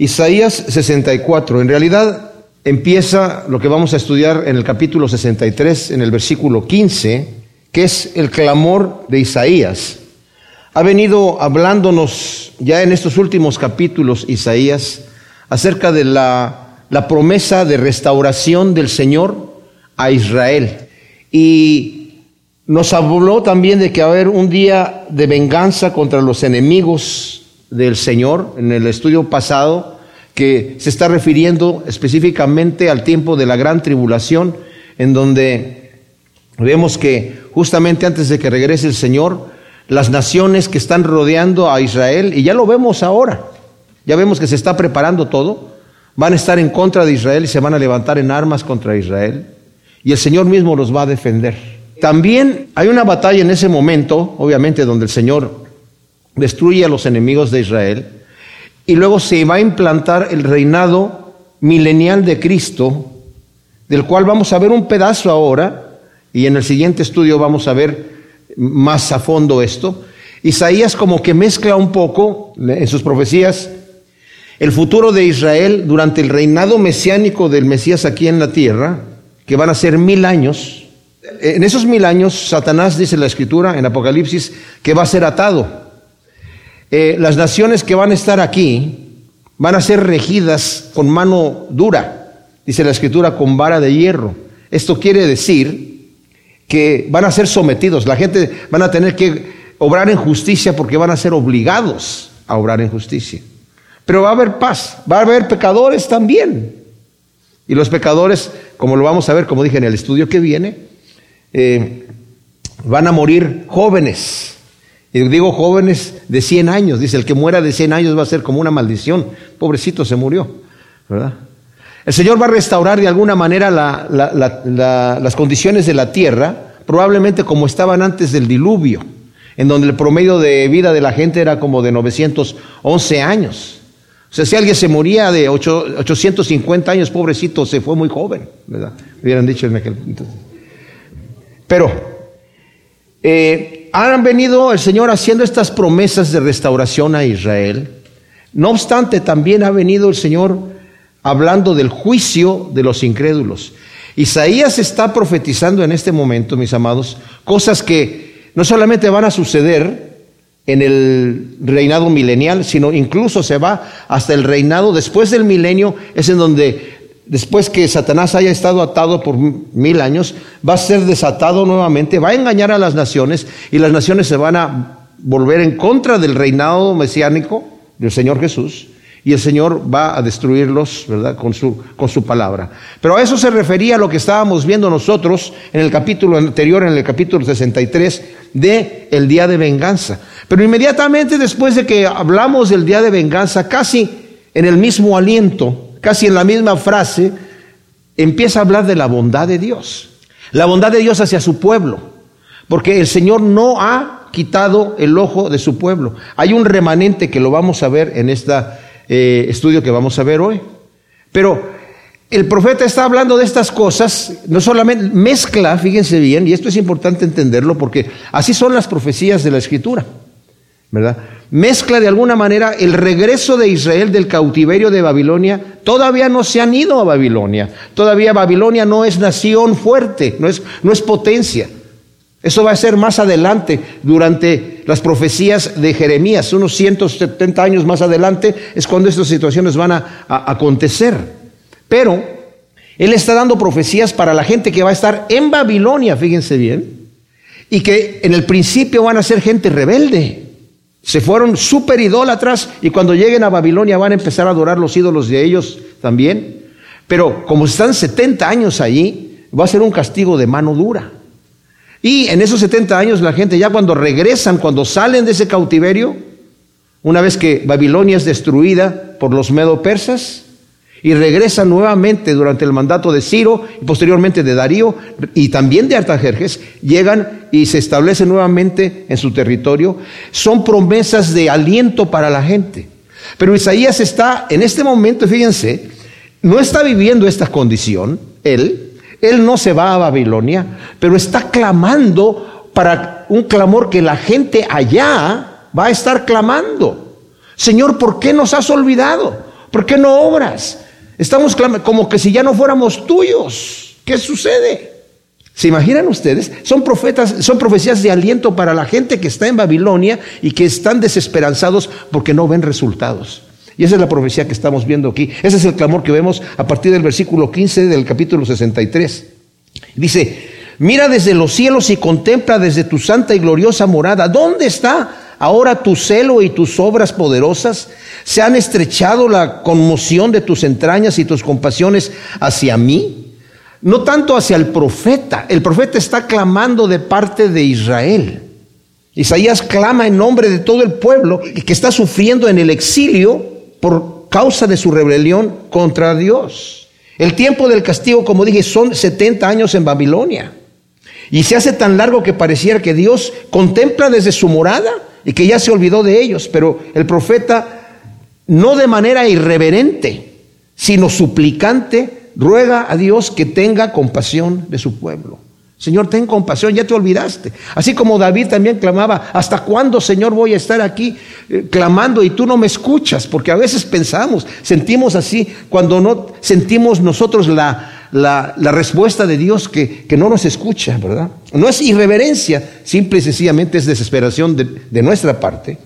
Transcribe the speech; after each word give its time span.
Isaías 0.00 0.54
64, 0.54 1.60
en 1.60 1.68
realidad 1.68 2.30
empieza 2.64 3.44
lo 3.50 3.60
que 3.60 3.68
vamos 3.68 3.92
a 3.92 3.98
estudiar 3.98 4.44
en 4.46 4.56
el 4.56 4.64
capítulo 4.64 5.06
63, 5.06 5.90
en 5.90 6.00
el 6.00 6.10
versículo 6.10 6.66
15, 6.66 7.28
que 7.70 7.84
es 7.84 8.12
el 8.14 8.30
clamor 8.30 9.04
de 9.08 9.20
Isaías. 9.20 9.98
Ha 10.72 10.82
venido 10.82 11.42
hablándonos 11.42 12.52
ya 12.60 12.80
en 12.82 12.92
estos 12.92 13.18
últimos 13.18 13.58
capítulos 13.58 14.24
Isaías 14.26 15.02
acerca 15.50 15.92
de 15.92 16.04
la, 16.04 16.78
promesa 17.06 17.66
de 17.66 17.76
restauración 17.76 18.72
del 18.72 18.88
Señor 18.88 19.52
a 19.98 20.10
Israel. 20.10 20.88
Y 21.30 22.20
nos 22.64 22.94
habló 22.94 23.42
también 23.42 23.78
de 23.78 23.92
que 23.92 24.00
va 24.00 24.08
a 24.08 24.12
haber 24.12 24.28
un 24.28 24.48
día 24.48 25.04
de 25.10 25.26
venganza 25.26 25.92
contra 25.92 26.22
los 26.22 26.42
enemigos 26.42 27.39
del 27.70 27.96
Señor 27.96 28.54
en 28.58 28.72
el 28.72 28.86
estudio 28.86 29.24
pasado, 29.30 29.98
que 30.34 30.76
se 30.78 30.90
está 30.90 31.08
refiriendo 31.08 31.84
específicamente 31.86 32.90
al 32.90 33.04
tiempo 33.04 33.36
de 33.36 33.46
la 33.46 33.56
gran 33.56 33.82
tribulación, 33.82 34.56
en 34.98 35.12
donde 35.12 35.92
vemos 36.58 36.98
que 36.98 37.40
justamente 37.52 38.06
antes 38.06 38.28
de 38.28 38.38
que 38.38 38.50
regrese 38.50 38.86
el 38.86 38.94
Señor, 38.94 39.48
las 39.88 40.10
naciones 40.10 40.68
que 40.68 40.78
están 40.78 41.04
rodeando 41.04 41.70
a 41.70 41.80
Israel, 41.80 42.32
y 42.34 42.42
ya 42.42 42.54
lo 42.54 42.66
vemos 42.66 43.02
ahora, 43.02 43.44
ya 44.04 44.16
vemos 44.16 44.38
que 44.38 44.46
se 44.46 44.54
está 44.54 44.76
preparando 44.76 45.28
todo, 45.28 45.70
van 46.16 46.32
a 46.32 46.36
estar 46.36 46.58
en 46.58 46.70
contra 46.70 47.04
de 47.04 47.12
Israel 47.12 47.44
y 47.44 47.48
se 47.48 47.60
van 47.60 47.74
a 47.74 47.78
levantar 47.78 48.18
en 48.18 48.30
armas 48.30 48.62
contra 48.64 48.96
Israel, 48.96 49.46
y 50.02 50.12
el 50.12 50.18
Señor 50.18 50.46
mismo 50.46 50.76
los 50.76 50.94
va 50.94 51.02
a 51.02 51.06
defender. 51.06 51.56
También 52.00 52.68
hay 52.74 52.88
una 52.88 53.04
batalla 53.04 53.42
en 53.42 53.50
ese 53.50 53.68
momento, 53.68 54.34
obviamente, 54.38 54.84
donde 54.84 55.04
el 55.04 55.10
Señor 55.10 55.59
destruye 56.34 56.84
a 56.84 56.88
los 56.88 57.06
enemigos 57.06 57.50
de 57.50 57.60
Israel, 57.60 58.06
y 58.86 58.96
luego 58.96 59.20
se 59.20 59.44
va 59.44 59.56
a 59.56 59.60
implantar 59.60 60.28
el 60.30 60.42
reinado 60.42 61.34
milenial 61.60 62.24
de 62.24 62.40
Cristo, 62.40 63.06
del 63.88 64.04
cual 64.04 64.24
vamos 64.24 64.52
a 64.52 64.58
ver 64.58 64.70
un 64.70 64.88
pedazo 64.88 65.30
ahora, 65.30 65.98
y 66.32 66.46
en 66.46 66.56
el 66.56 66.64
siguiente 66.64 67.02
estudio 67.02 67.38
vamos 67.38 67.68
a 67.68 67.72
ver 67.72 68.10
más 68.56 69.12
a 69.12 69.18
fondo 69.18 69.62
esto. 69.62 70.04
Isaías 70.42 70.96
como 70.96 71.22
que 71.22 71.34
mezcla 71.34 71.76
un 71.76 71.92
poco 71.92 72.54
en 72.56 72.86
sus 72.86 73.02
profecías 73.02 73.68
el 74.60 74.72
futuro 74.72 75.10
de 75.10 75.24
Israel 75.24 75.84
durante 75.86 76.20
el 76.20 76.28
reinado 76.28 76.78
mesiánico 76.78 77.48
del 77.48 77.64
Mesías 77.64 78.04
aquí 78.04 78.28
en 78.28 78.38
la 78.38 78.52
tierra, 78.52 79.00
que 79.46 79.56
van 79.56 79.70
a 79.70 79.74
ser 79.74 79.96
mil 79.96 80.26
años. 80.26 80.84
En 81.40 81.64
esos 81.64 81.86
mil 81.86 82.04
años, 82.04 82.48
Satanás, 82.48 82.98
dice 82.98 83.16
la 83.16 83.24
escritura 83.24 83.78
en 83.78 83.86
Apocalipsis, 83.86 84.52
que 84.82 84.92
va 84.92 85.02
a 85.02 85.06
ser 85.06 85.24
atado. 85.24 85.79
Eh, 86.90 87.16
las 87.18 87.36
naciones 87.36 87.84
que 87.84 87.94
van 87.94 88.10
a 88.10 88.14
estar 88.14 88.40
aquí 88.40 88.98
van 89.58 89.74
a 89.74 89.80
ser 89.80 90.04
regidas 90.04 90.90
con 90.94 91.08
mano 91.08 91.66
dura, 91.70 92.46
dice 92.66 92.82
la 92.82 92.90
escritura, 92.90 93.36
con 93.36 93.56
vara 93.56 93.78
de 93.78 93.94
hierro. 93.94 94.34
Esto 94.70 94.98
quiere 94.98 95.26
decir 95.26 95.90
que 96.66 97.06
van 97.10 97.24
a 97.24 97.30
ser 97.30 97.46
sometidos, 97.46 98.06
la 98.06 98.16
gente 98.16 98.50
van 98.70 98.82
a 98.82 98.90
tener 98.90 99.14
que 99.14 99.74
obrar 99.78 100.08
en 100.08 100.16
justicia 100.16 100.74
porque 100.74 100.96
van 100.96 101.10
a 101.10 101.16
ser 101.16 101.32
obligados 101.32 102.30
a 102.46 102.56
obrar 102.56 102.80
en 102.80 102.88
justicia. 102.88 103.40
Pero 104.04 104.22
va 104.22 104.30
a 104.30 104.32
haber 104.32 104.58
paz, 104.58 104.98
va 105.10 105.18
a 105.18 105.22
haber 105.22 105.46
pecadores 105.46 106.08
también. 106.08 106.74
Y 107.68 107.74
los 107.74 107.88
pecadores, 107.88 108.50
como 108.76 108.96
lo 108.96 109.04
vamos 109.04 109.28
a 109.28 109.34
ver, 109.34 109.46
como 109.46 109.62
dije 109.62 109.78
en 109.78 109.84
el 109.84 109.94
estudio 109.94 110.28
que 110.28 110.40
viene, 110.40 110.76
eh, 111.52 112.06
van 112.84 113.06
a 113.06 113.12
morir 113.12 113.64
jóvenes. 113.68 114.56
Y 115.12 115.20
digo 115.20 115.52
jóvenes 115.52 116.22
de 116.28 116.40
100 116.40 116.68
años, 116.68 117.00
dice, 117.00 117.16
el 117.16 117.24
que 117.24 117.34
muera 117.34 117.60
de 117.60 117.72
100 117.72 117.92
años 117.92 118.16
va 118.16 118.22
a 118.22 118.26
ser 118.26 118.42
como 118.42 118.60
una 118.60 118.70
maldición. 118.70 119.26
Pobrecito 119.58 120.04
se 120.04 120.14
murió, 120.16 120.48
¿verdad? 121.08 121.34
El 122.06 122.12
Señor 122.12 122.40
va 122.40 122.46
a 122.46 122.50
restaurar 122.50 123.00
de 123.00 123.08
alguna 123.08 123.34
manera 123.34 123.70
las 123.70 125.36
condiciones 125.36 125.86
de 125.86 125.94
la 125.94 126.12
tierra, 126.12 126.74
probablemente 126.86 127.44
como 127.44 127.66
estaban 127.66 128.02
antes 128.02 128.32
del 128.32 128.46
diluvio, 128.48 129.00
en 129.56 129.68
donde 129.68 129.88
el 129.88 129.94
promedio 129.94 130.38
de 130.38 130.68
vida 130.68 130.92
de 130.92 131.00
la 131.00 131.12
gente 131.12 131.40
era 131.40 131.60
como 131.60 131.82
de 131.82 131.92
911 131.92 133.22
años. 133.22 133.80
O 134.30 134.34
sea, 134.34 134.46
si 134.46 134.54
alguien 134.54 134.76
se 134.76 134.86
moría 134.86 135.32
de 135.32 135.48
850 135.48 136.92
años, 136.92 137.10
pobrecito, 137.10 137.66
se 137.66 137.80
fue 137.80 137.96
muy 137.96 138.08
joven, 138.08 138.48
¿verdad? 138.68 138.92
Hubieran 139.22 139.44
dicho 139.44 139.66
en 139.66 139.76
aquel 139.76 139.96
entonces. 140.06 140.36
Pero, 141.66 141.90
eh, 143.22 143.79
han 143.92 144.22
venido 144.22 144.72
el 144.72 144.78
Señor 144.78 145.10
haciendo 145.10 145.44
estas 145.44 145.70
promesas 145.70 146.32
de 146.32 146.40
restauración 146.40 147.14
a 147.14 147.24
Israel. 147.24 147.88
No 148.52 148.70
obstante, 148.70 149.20
también 149.20 149.62
ha 149.62 149.70
venido 149.70 150.08
el 150.08 150.14
Señor 150.14 150.58
hablando 151.22 151.74
del 151.74 151.88
juicio 151.88 152.70
de 152.72 152.82
los 152.82 153.02
incrédulos. 153.02 153.72
Isaías 154.16 154.78
está 154.78 155.12
profetizando 155.12 155.84
en 155.84 155.92
este 155.92 156.12
momento, 156.12 156.56
mis 156.56 156.74
amados, 156.74 157.16
cosas 157.44 157.82
que 157.82 158.50
no 158.54 158.64
solamente 158.64 159.08
van 159.08 159.24
a 159.24 159.30
suceder 159.30 160.10
en 160.66 160.82
el 160.82 161.56
reinado 161.60 162.10
milenial, 162.10 162.64
sino 162.64 162.92
incluso 162.92 163.42
se 163.42 163.58
va 163.58 163.88
hasta 164.08 164.34
el 164.34 164.44
reinado 164.44 164.92
después 164.92 165.30
del 165.30 165.44
milenio, 165.44 165.94
es 166.14 166.28
en 166.28 166.38
donde 166.38 166.99
después 167.30 167.70
que 167.70 167.86
Satanás 167.86 168.34
haya 168.34 168.50
estado 168.50 168.82
atado 168.82 169.22
por 169.22 169.36
mil 169.36 170.00
años, 170.00 170.34
va 170.68 170.74
a 170.74 170.78
ser 170.78 171.02
desatado 171.02 171.64
nuevamente, 171.64 172.18
va 172.18 172.30
a 172.30 172.34
engañar 172.34 172.72
a 172.72 172.78
las 172.78 172.96
naciones 172.96 173.46
y 173.70 173.78
las 173.78 173.92
naciones 173.92 174.26
se 174.26 174.36
van 174.36 174.56
a 174.56 174.98
volver 175.18 175.60
en 175.60 175.76
contra 175.76 176.18
del 176.18 176.34
reinado 176.34 176.92
mesiánico 176.94 177.62
del 177.98 178.10
Señor 178.10 178.40
Jesús 178.40 178.88
y 179.22 179.32
el 179.32 179.38
Señor 179.38 179.82
va 179.92 180.18
a 180.18 180.22
destruirlos, 180.22 181.04
¿verdad? 181.06 181.36
Con 181.36 181.54
su, 181.54 181.80
con 181.94 182.08
su 182.08 182.24
palabra. 182.24 182.68
Pero 183.00 183.16
a 183.16 183.22
eso 183.22 183.36
se 183.36 183.50
refería 183.50 183.96
lo 183.96 184.08
que 184.08 184.16
estábamos 184.16 184.66
viendo 184.66 184.90
nosotros 184.90 185.52
en 185.72 185.82
el 185.82 185.90
capítulo 185.90 186.36
anterior, 186.36 186.82
en 186.82 186.94
el 186.94 187.04
capítulo 187.04 187.44
63, 187.44 188.22
de 188.54 189.08
el 189.12 189.28
día 189.28 189.46
de 189.46 189.56
venganza. 189.56 190.18
Pero 190.48 190.64
inmediatamente 190.64 191.38
después 191.38 191.76
de 191.76 191.86
que 191.86 192.08
hablamos 192.08 192.70
del 192.70 192.84
día 192.84 193.02
de 193.02 193.10
venganza, 193.10 193.68
casi 193.68 194.10
en 194.52 194.64
el 194.64 194.78
mismo 194.78 195.16
aliento, 195.16 195.89
casi 196.00 196.26
en 196.26 196.34
la 196.34 196.44
misma 196.44 196.76
frase, 196.76 197.32
empieza 198.16 198.58
a 198.58 198.62
hablar 198.62 198.86
de 198.86 198.96
la 198.96 199.06
bondad 199.06 199.48
de 199.48 199.58
Dios. 199.58 200.10
La 200.52 200.66
bondad 200.66 200.92
de 200.92 200.98
Dios 200.98 201.20
hacia 201.20 201.40
su 201.40 201.58
pueblo. 201.60 201.98
Porque 202.68 203.00
el 203.00 203.06
Señor 203.06 203.40
no 203.40 203.80
ha 203.80 204.28
quitado 204.32 204.96
el 204.98 205.18
ojo 205.18 205.50
de 205.50 205.58
su 205.58 205.78
pueblo. 205.78 206.14
Hay 206.36 206.52
un 206.52 206.64
remanente 206.64 207.30
que 207.30 207.40
lo 207.40 207.50
vamos 207.50 207.82
a 207.82 207.88
ver 207.88 208.12
en 208.16 208.28
este 208.28 209.50
estudio 209.50 209.82
que 209.82 209.90
vamos 209.90 210.18
a 210.18 210.22
ver 210.22 210.40
hoy. 210.40 210.60
Pero 211.32 211.80
el 212.30 212.46
profeta 212.46 212.84
está 212.84 213.04
hablando 213.04 213.36
de 213.36 213.44
estas 213.44 213.72
cosas, 213.72 214.34
no 214.46 214.60
solamente 214.60 215.10
mezcla, 215.12 215.76
fíjense 215.76 216.20
bien, 216.20 216.46
y 216.46 216.52
esto 216.52 216.68
es 216.68 216.76
importante 216.76 217.24
entenderlo 217.24 217.76
porque 217.76 218.08
así 218.30 218.54
son 218.54 218.72
las 218.72 218.86
profecías 218.86 219.42
de 219.42 219.50
la 219.50 219.58
Escritura, 219.58 220.04
¿verdad? 220.92 221.16
Mezcla 221.50 221.98
de 222.00 222.08
alguna 222.08 222.36
manera 222.36 222.72
el 222.72 222.92
regreso 222.92 223.56
de 223.56 223.68
Israel 223.68 224.12
del 224.12 224.28
cautiverio 224.28 224.90
de 224.90 225.02
Babilonia. 225.02 225.60
Todavía 225.84 226.28
no 226.28 226.44
se 226.44 226.60
han 226.60 226.74
ido 226.74 227.00
a 227.00 227.04
Babilonia. 227.04 227.68
Todavía 227.94 228.32
Babilonia 228.32 228.84
no 228.84 229.04
es 229.04 229.18
nación 229.18 229.76
fuerte, 229.76 230.36
no 230.38 230.48
es, 230.48 230.62
no 230.82 230.92
es 230.92 231.00
potencia. 231.02 231.68
Eso 232.42 232.64
va 232.64 232.70
a 232.70 232.76
ser 232.76 232.96
más 232.96 233.18
adelante, 233.18 233.78
durante 234.02 234.82
las 234.86 235.00
profecías 235.00 235.80
de 235.80 235.92
Jeremías, 235.92 236.54
unos 236.54 236.74
170 236.74 237.62
años 237.62 237.84
más 237.84 238.00
adelante, 238.00 238.54
es 238.74 238.86
cuando 238.86 239.10
estas 239.10 239.28
situaciones 239.28 239.76
van 239.76 239.92
a, 239.92 240.24
a 240.26 240.50
acontecer. 240.50 241.14
Pero 241.86 242.22
Él 242.96 243.12
está 243.12 243.34
dando 243.34 243.58
profecías 243.58 244.14
para 244.14 244.32
la 244.32 244.42
gente 244.42 244.72
que 244.72 244.82
va 244.82 244.88
a 244.88 244.94
estar 244.94 245.26
en 245.28 245.50
Babilonia, 245.50 246.16
fíjense 246.16 246.56
bien, 246.56 247.08
y 247.68 247.82
que 247.82 248.20
en 248.22 248.32
el 248.32 248.44
principio 248.44 249.02
van 249.02 249.18
a 249.18 249.22
ser 249.22 249.42
gente 249.42 249.68
rebelde. 249.68 250.49
Se 251.02 251.20
fueron 251.20 251.56
súper 251.56 252.00
idólatras 252.00 252.68
y 252.82 252.90
cuando 252.90 253.14
lleguen 253.14 253.42
a 253.44 253.48
Babilonia 253.48 253.98
van 253.98 254.12
a 254.12 254.16
empezar 254.16 254.46
a 254.46 254.50
adorar 254.50 254.78
los 254.78 254.96
ídolos 254.96 255.28
de 255.28 255.42
ellos 255.42 255.78
también. 256.00 256.66
Pero 257.06 257.44
como 257.46 257.64
están 257.64 257.94
70 257.94 258.48
años 258.48 258.80
allí, 258.80 259.46
va 259.58 259.64
a 259.64 259.68
ser 259.68 259.82
un 259.82 259.90
castigo 259.90 260.36
de 260.36 260.46
mano 260.46 260.74
dura. 260.74 261.10
Y 262.02 262.28
en 262.28 262.40
esos 262.40 262.60
70 262.60 262.98
años 262.98 263.20
la 263.20 263.32
gente 263.32 263.58
ya 263.58 263.70
cuando 263.70 263.94
regresan, 263.94 264.58
cuando 264.58 264.84
salen 264.84 265.24
de 265.24 265.32
ese 265.32 265.48
cautiverio, 265.48 266.16
una 267.02 267.20
vez 267.20 267.36
que 267.36 267.62
Babilonia 267.66 268.16
es 268.16 268.24
destruida 268.24 269.16
por 269.18 269.32
los 269.32 269.50
medo 269.50 269.82
persas, 269.82 270.44
y 271.02 271.14
regresa 271.14 271.64
nuevamente 271.64 272.34
durante 272.34 272.64
el 272.64 272.72
mandato 272.72 273.12
de 273.12 273.22
Ciro 273.22 273.64
y 273.80 273.84
posteriormente 273.84 274.42
de 274.42 274.54
Darío 274.54 274.94
y 275.34 275.48
también 275.48 275.88
de 275.88 275.96
Artajerjes, 275.96 276.60
llegan 276.82 277.46
y 277.50 277.66
se 277.66 277.78
establecen 277.78 278.28
nuevamente 278.28 279.06
en 279.08 279.16
su 279.16 279.32
territorio. 279.32 279.96
Son 280.30 280.62
promesas 280.62 281.32
de 281.32 281.48
aliento 281.48 282.10
para 282.10 282.30
la 282.30 282.42
gente. 282.42 282.88
Pero 283.38 283.54
Isaías 283.54 284.00
está 284.00 284.46
en 284.50 284.62
este 284.62 284.84
momento, 284.84 285.26
fíjense, 285.26 285.90
no 286.42 286.58
está 286.58 286.82
viviendo 286.82 287.26
esta 287.26 287.46
condición, 287.46 288.18
él, 288.44 288.92
él 289.20 289.44
no 289.44 289.56
se 289.56 289.72
va 289.72 289.94
a 289.94 289.98
Babilonia, 289.98 290.66
pero 290.98 291.16
está 291.16 291.50
clamando 291.50 292.70
para 292.72 293.26
un 293.28 293.44
clamor 293.44 293.90
que 293.90 294.02
la 294.02 294.16
gente 294.16 294.66
allá 294.68 295.66
va 295.78 295.86
a 295.86 295.90
estar 295.90 296.24
clamando. 296.24 297.18
Señor, 297.56 297.98
¿por 297.98 298.18
qué 298.18 298.32
nos 298.32 298.54
has 298.54 298.70
olvidado? 298.70 299.44
¿Por 299.70 299.84
qué 299.84 299.98
no 299.98 300.20
obras? 300.22 300.78
Estamos 301.20 301.54
como 301.84 302.08
que 302.08 302.18
si 302.18 302.32
ya 302.32 302.42
no 302.42 302.54
fuéramos 302.54 303.06
tuyos. 303.06 303.96
¿Qué 304.06 304.16
sucede? 304.16 304.90
¿Se 305.54 305.68
imaginan 305.68 306.08
ustedes? 306.08 306.50
Son 306.62 306.82
profetas, 306.82 307.44
son 307.44 307.58
profecías 307.58 308.02
de 308.02 308.10
aliento 308.10 308.56
para 308.56 308.72
la 308.72 308.86
gente 308.86 309.20
que 309.20 309.28
está 309.28 309.46
en 309.46 309.58
Babilonia 309.58 310.18
y 310.40 310.52
que 310.52 310.64
están 310.64 310.98
desesperanzados 310.98 311.90
porque 312.10 312.32
no 312.32 312.48
ven 312.48 312.62
resultados. 312.62 313.42
Y 313.76 313.84
esa 313.84 313.96
es 313.96 314.00
la 314.00 314.08
profecía 314.08 314.46
que 314.46 314.54
estamos 314.54 314.86
viendo 314.86 315.10
aquí. 315.10 315.30
Ese 315.42 315.58
es 315.58 315.64
el 315.66 315.74
clamor 315.74 316.02
que 316.02 316.10
vemos 316.10 316.40
a 316.56 316.66
partir 316.66 316.90
del 316.90 317.02
versículo 317.02 317.50
15 317.52 317.84
del 317.84 318.06
capítulo 318.06 318.46
63. 318.46 319.26
Dice, 319.96 320.48
mira 320.78 321.06
desde 321.06 321.34
los 321.34 321.52
cielos 321.52 321.90
y 321.90 321.98
contempla 321.98 322.58
desde 322.58 322.84
tu 322.84 322.98
santa 322.98 323.34
y 323.34 323.40
gloriosa 323.40 323.86
morada. 323.86 324.26
¿Dónde 324.26 324.64
está 324.64 325.29
ahora 325.40 325.82
tu 325.82 325.96
celo 325.96 326.40
y 326.40 326.50
tus 326.50 326.78
obras 326.78 327.12
poderosas? 327.12 327.88
¿Se 328.22 328.40
han 328.40 328.54
estrechado 328.54 329.28
la 329.28 329.62
conmoción 329.62 330.30
de 330.30 330.40
tus 330.40 330.62
entrañas 330.62 331.18
y 331.18 331.24
tus 331.24 331.42
compasiones 331.42 332.12
hacia 332.38 332.76
mí? 332.76 333.26
no 333.82 334.02
tanto 334.02 334.36
hacia 334.36 334.56
el 334.56 334.68
profeta. 334.68 335.46
El 335.48 335.62
profeta 335.62 335.98
está 335.98 336.26
clamando 336.26 336.86
de 336.86 336.98
parte 336.98 337.48
de 337.48 337.62
Israel. 337.62 338.42
Isaías 339.14 339.62
clama 339.62 340.06
en 340.06 340.16
nombre 340.16 340.48
de 340.48 340.58
todo 340.58 340.82
el 340.82 340.92
pueblo 340.92 341.40
que 341.40 341.72
está 341.72 341.90
sufriendo 341.90 342.48
en 342.48 342.58
el 342.58 342.70
exilio 342.70 343.44
por 343.80 344.28
causa 344.28 344.66
de 344.66 344.76
su 344.76 344.90
rebelión 344.90 345.54
contra 345.70 346.14
Dios. 346.14 346.88
El 347.18 347.34
tiempo 347.34 347.68
del 347.68 347.82
castigo, 347.82 348.24
como 348.24 348.44
dije, 348.44 348.62
son 348.62 348.94
70 348.94 349.46
años 349.48 349.74
en 349.74 349.84
Babilonia. 349.84 350.52
Y 351.30 351.42
se 351.42 351.56
hace 351.56 351.72
tan 351.72 351.96
largo 351.96 352.22
que 352.22 352.32
pareciera 352.32 352.80
que 352.80 352.94
Dios 352.94 353.32
contempla 353.50 354.10
desde 354.10 354.32
su 354.32 354.48
morada 354.48 354.90
y 355.24 355.32
que 355.32 355.46
ya 355.46 355.58
se 355.58 355.70
olvidó 355.70 356.02
de 356.02 356.20
ellos. 356.20 356.48
Pero 356.48 356.80
el 356.94 357.06
profeta, 357.06 357.98
no 358.46 358.76
de 358.76 358.86
manera 358.86 359.28
irreverente, 359.28 360.32
sino 360.74 361.08
suplicante, 361.08 362.30
ruega 362.36 362.86
a 362.88 362.96
Dios 362.96 363.30
que 363.30 363.46
tenga 363.46 363.92
compasión 363.92 364.66
de 364.68 364.78
su 364.78 364.98
pueblo. 364.98 365.38
Señor, 365.76 366.10
ten 366.10 366.26
compasión, 366.26 366.74
ya 366.74 366.86
te 366.86 366.92
olvidaste. 366.92 367.54
Así 367.74 367.94
como 367.94 368.18
David 368.18 368.48
también 368.48 368.78
clamaba, 368.78 369.30
¿hasta 369.32 369.60
cuándo, 369.60 369.98
Señor, 369.98 370.34
voy 370.34 370.52
a 370.52 370.58
estar 370.58 370.78
aquí 370.82 371.16
eh, 371.48 371.68
clamando 371.70 372.22
y 372.22 372.30
tú 372.30 372.44
no 372.44 372.58
me 372.58 372.66
escuchas? 372.66 373.26
Porque 373.26 373.50
a 373.50 373.56
veces 373.56 373.86
pensamos, 373.86 374.46
sentimos 374.60 375.14
así, 375.14 375.48
cuando 375.70 376.02
no 376.02 376.26
sentimos 376.40 377.00
nosotros 377.00 377.48
la, 377.48 377.99
la, 378.12 378.54
respuesta 378.56 379.26
de 379.26 379.36
Dios 379.36 379.68
que, 379.68 380.06
que, 380.06 380.16
no 380.16 380.28
nos 380.28 380.44
escucha, 380.44 380.98
¿verdad? 380.98 381.28
No 381.52 381.68
es 381.68 381.80
irreverencia, 381.80 382.80
simple 382.84 383.18
y 383.18 383.22
sencillamente 383.22 383.78
es 383.78 383.86
desesperación 383.86 384.56
de, 384.56 384.64
de 384.90 385.02
nuestra 385.02 385.38
parte. 385.38 385.78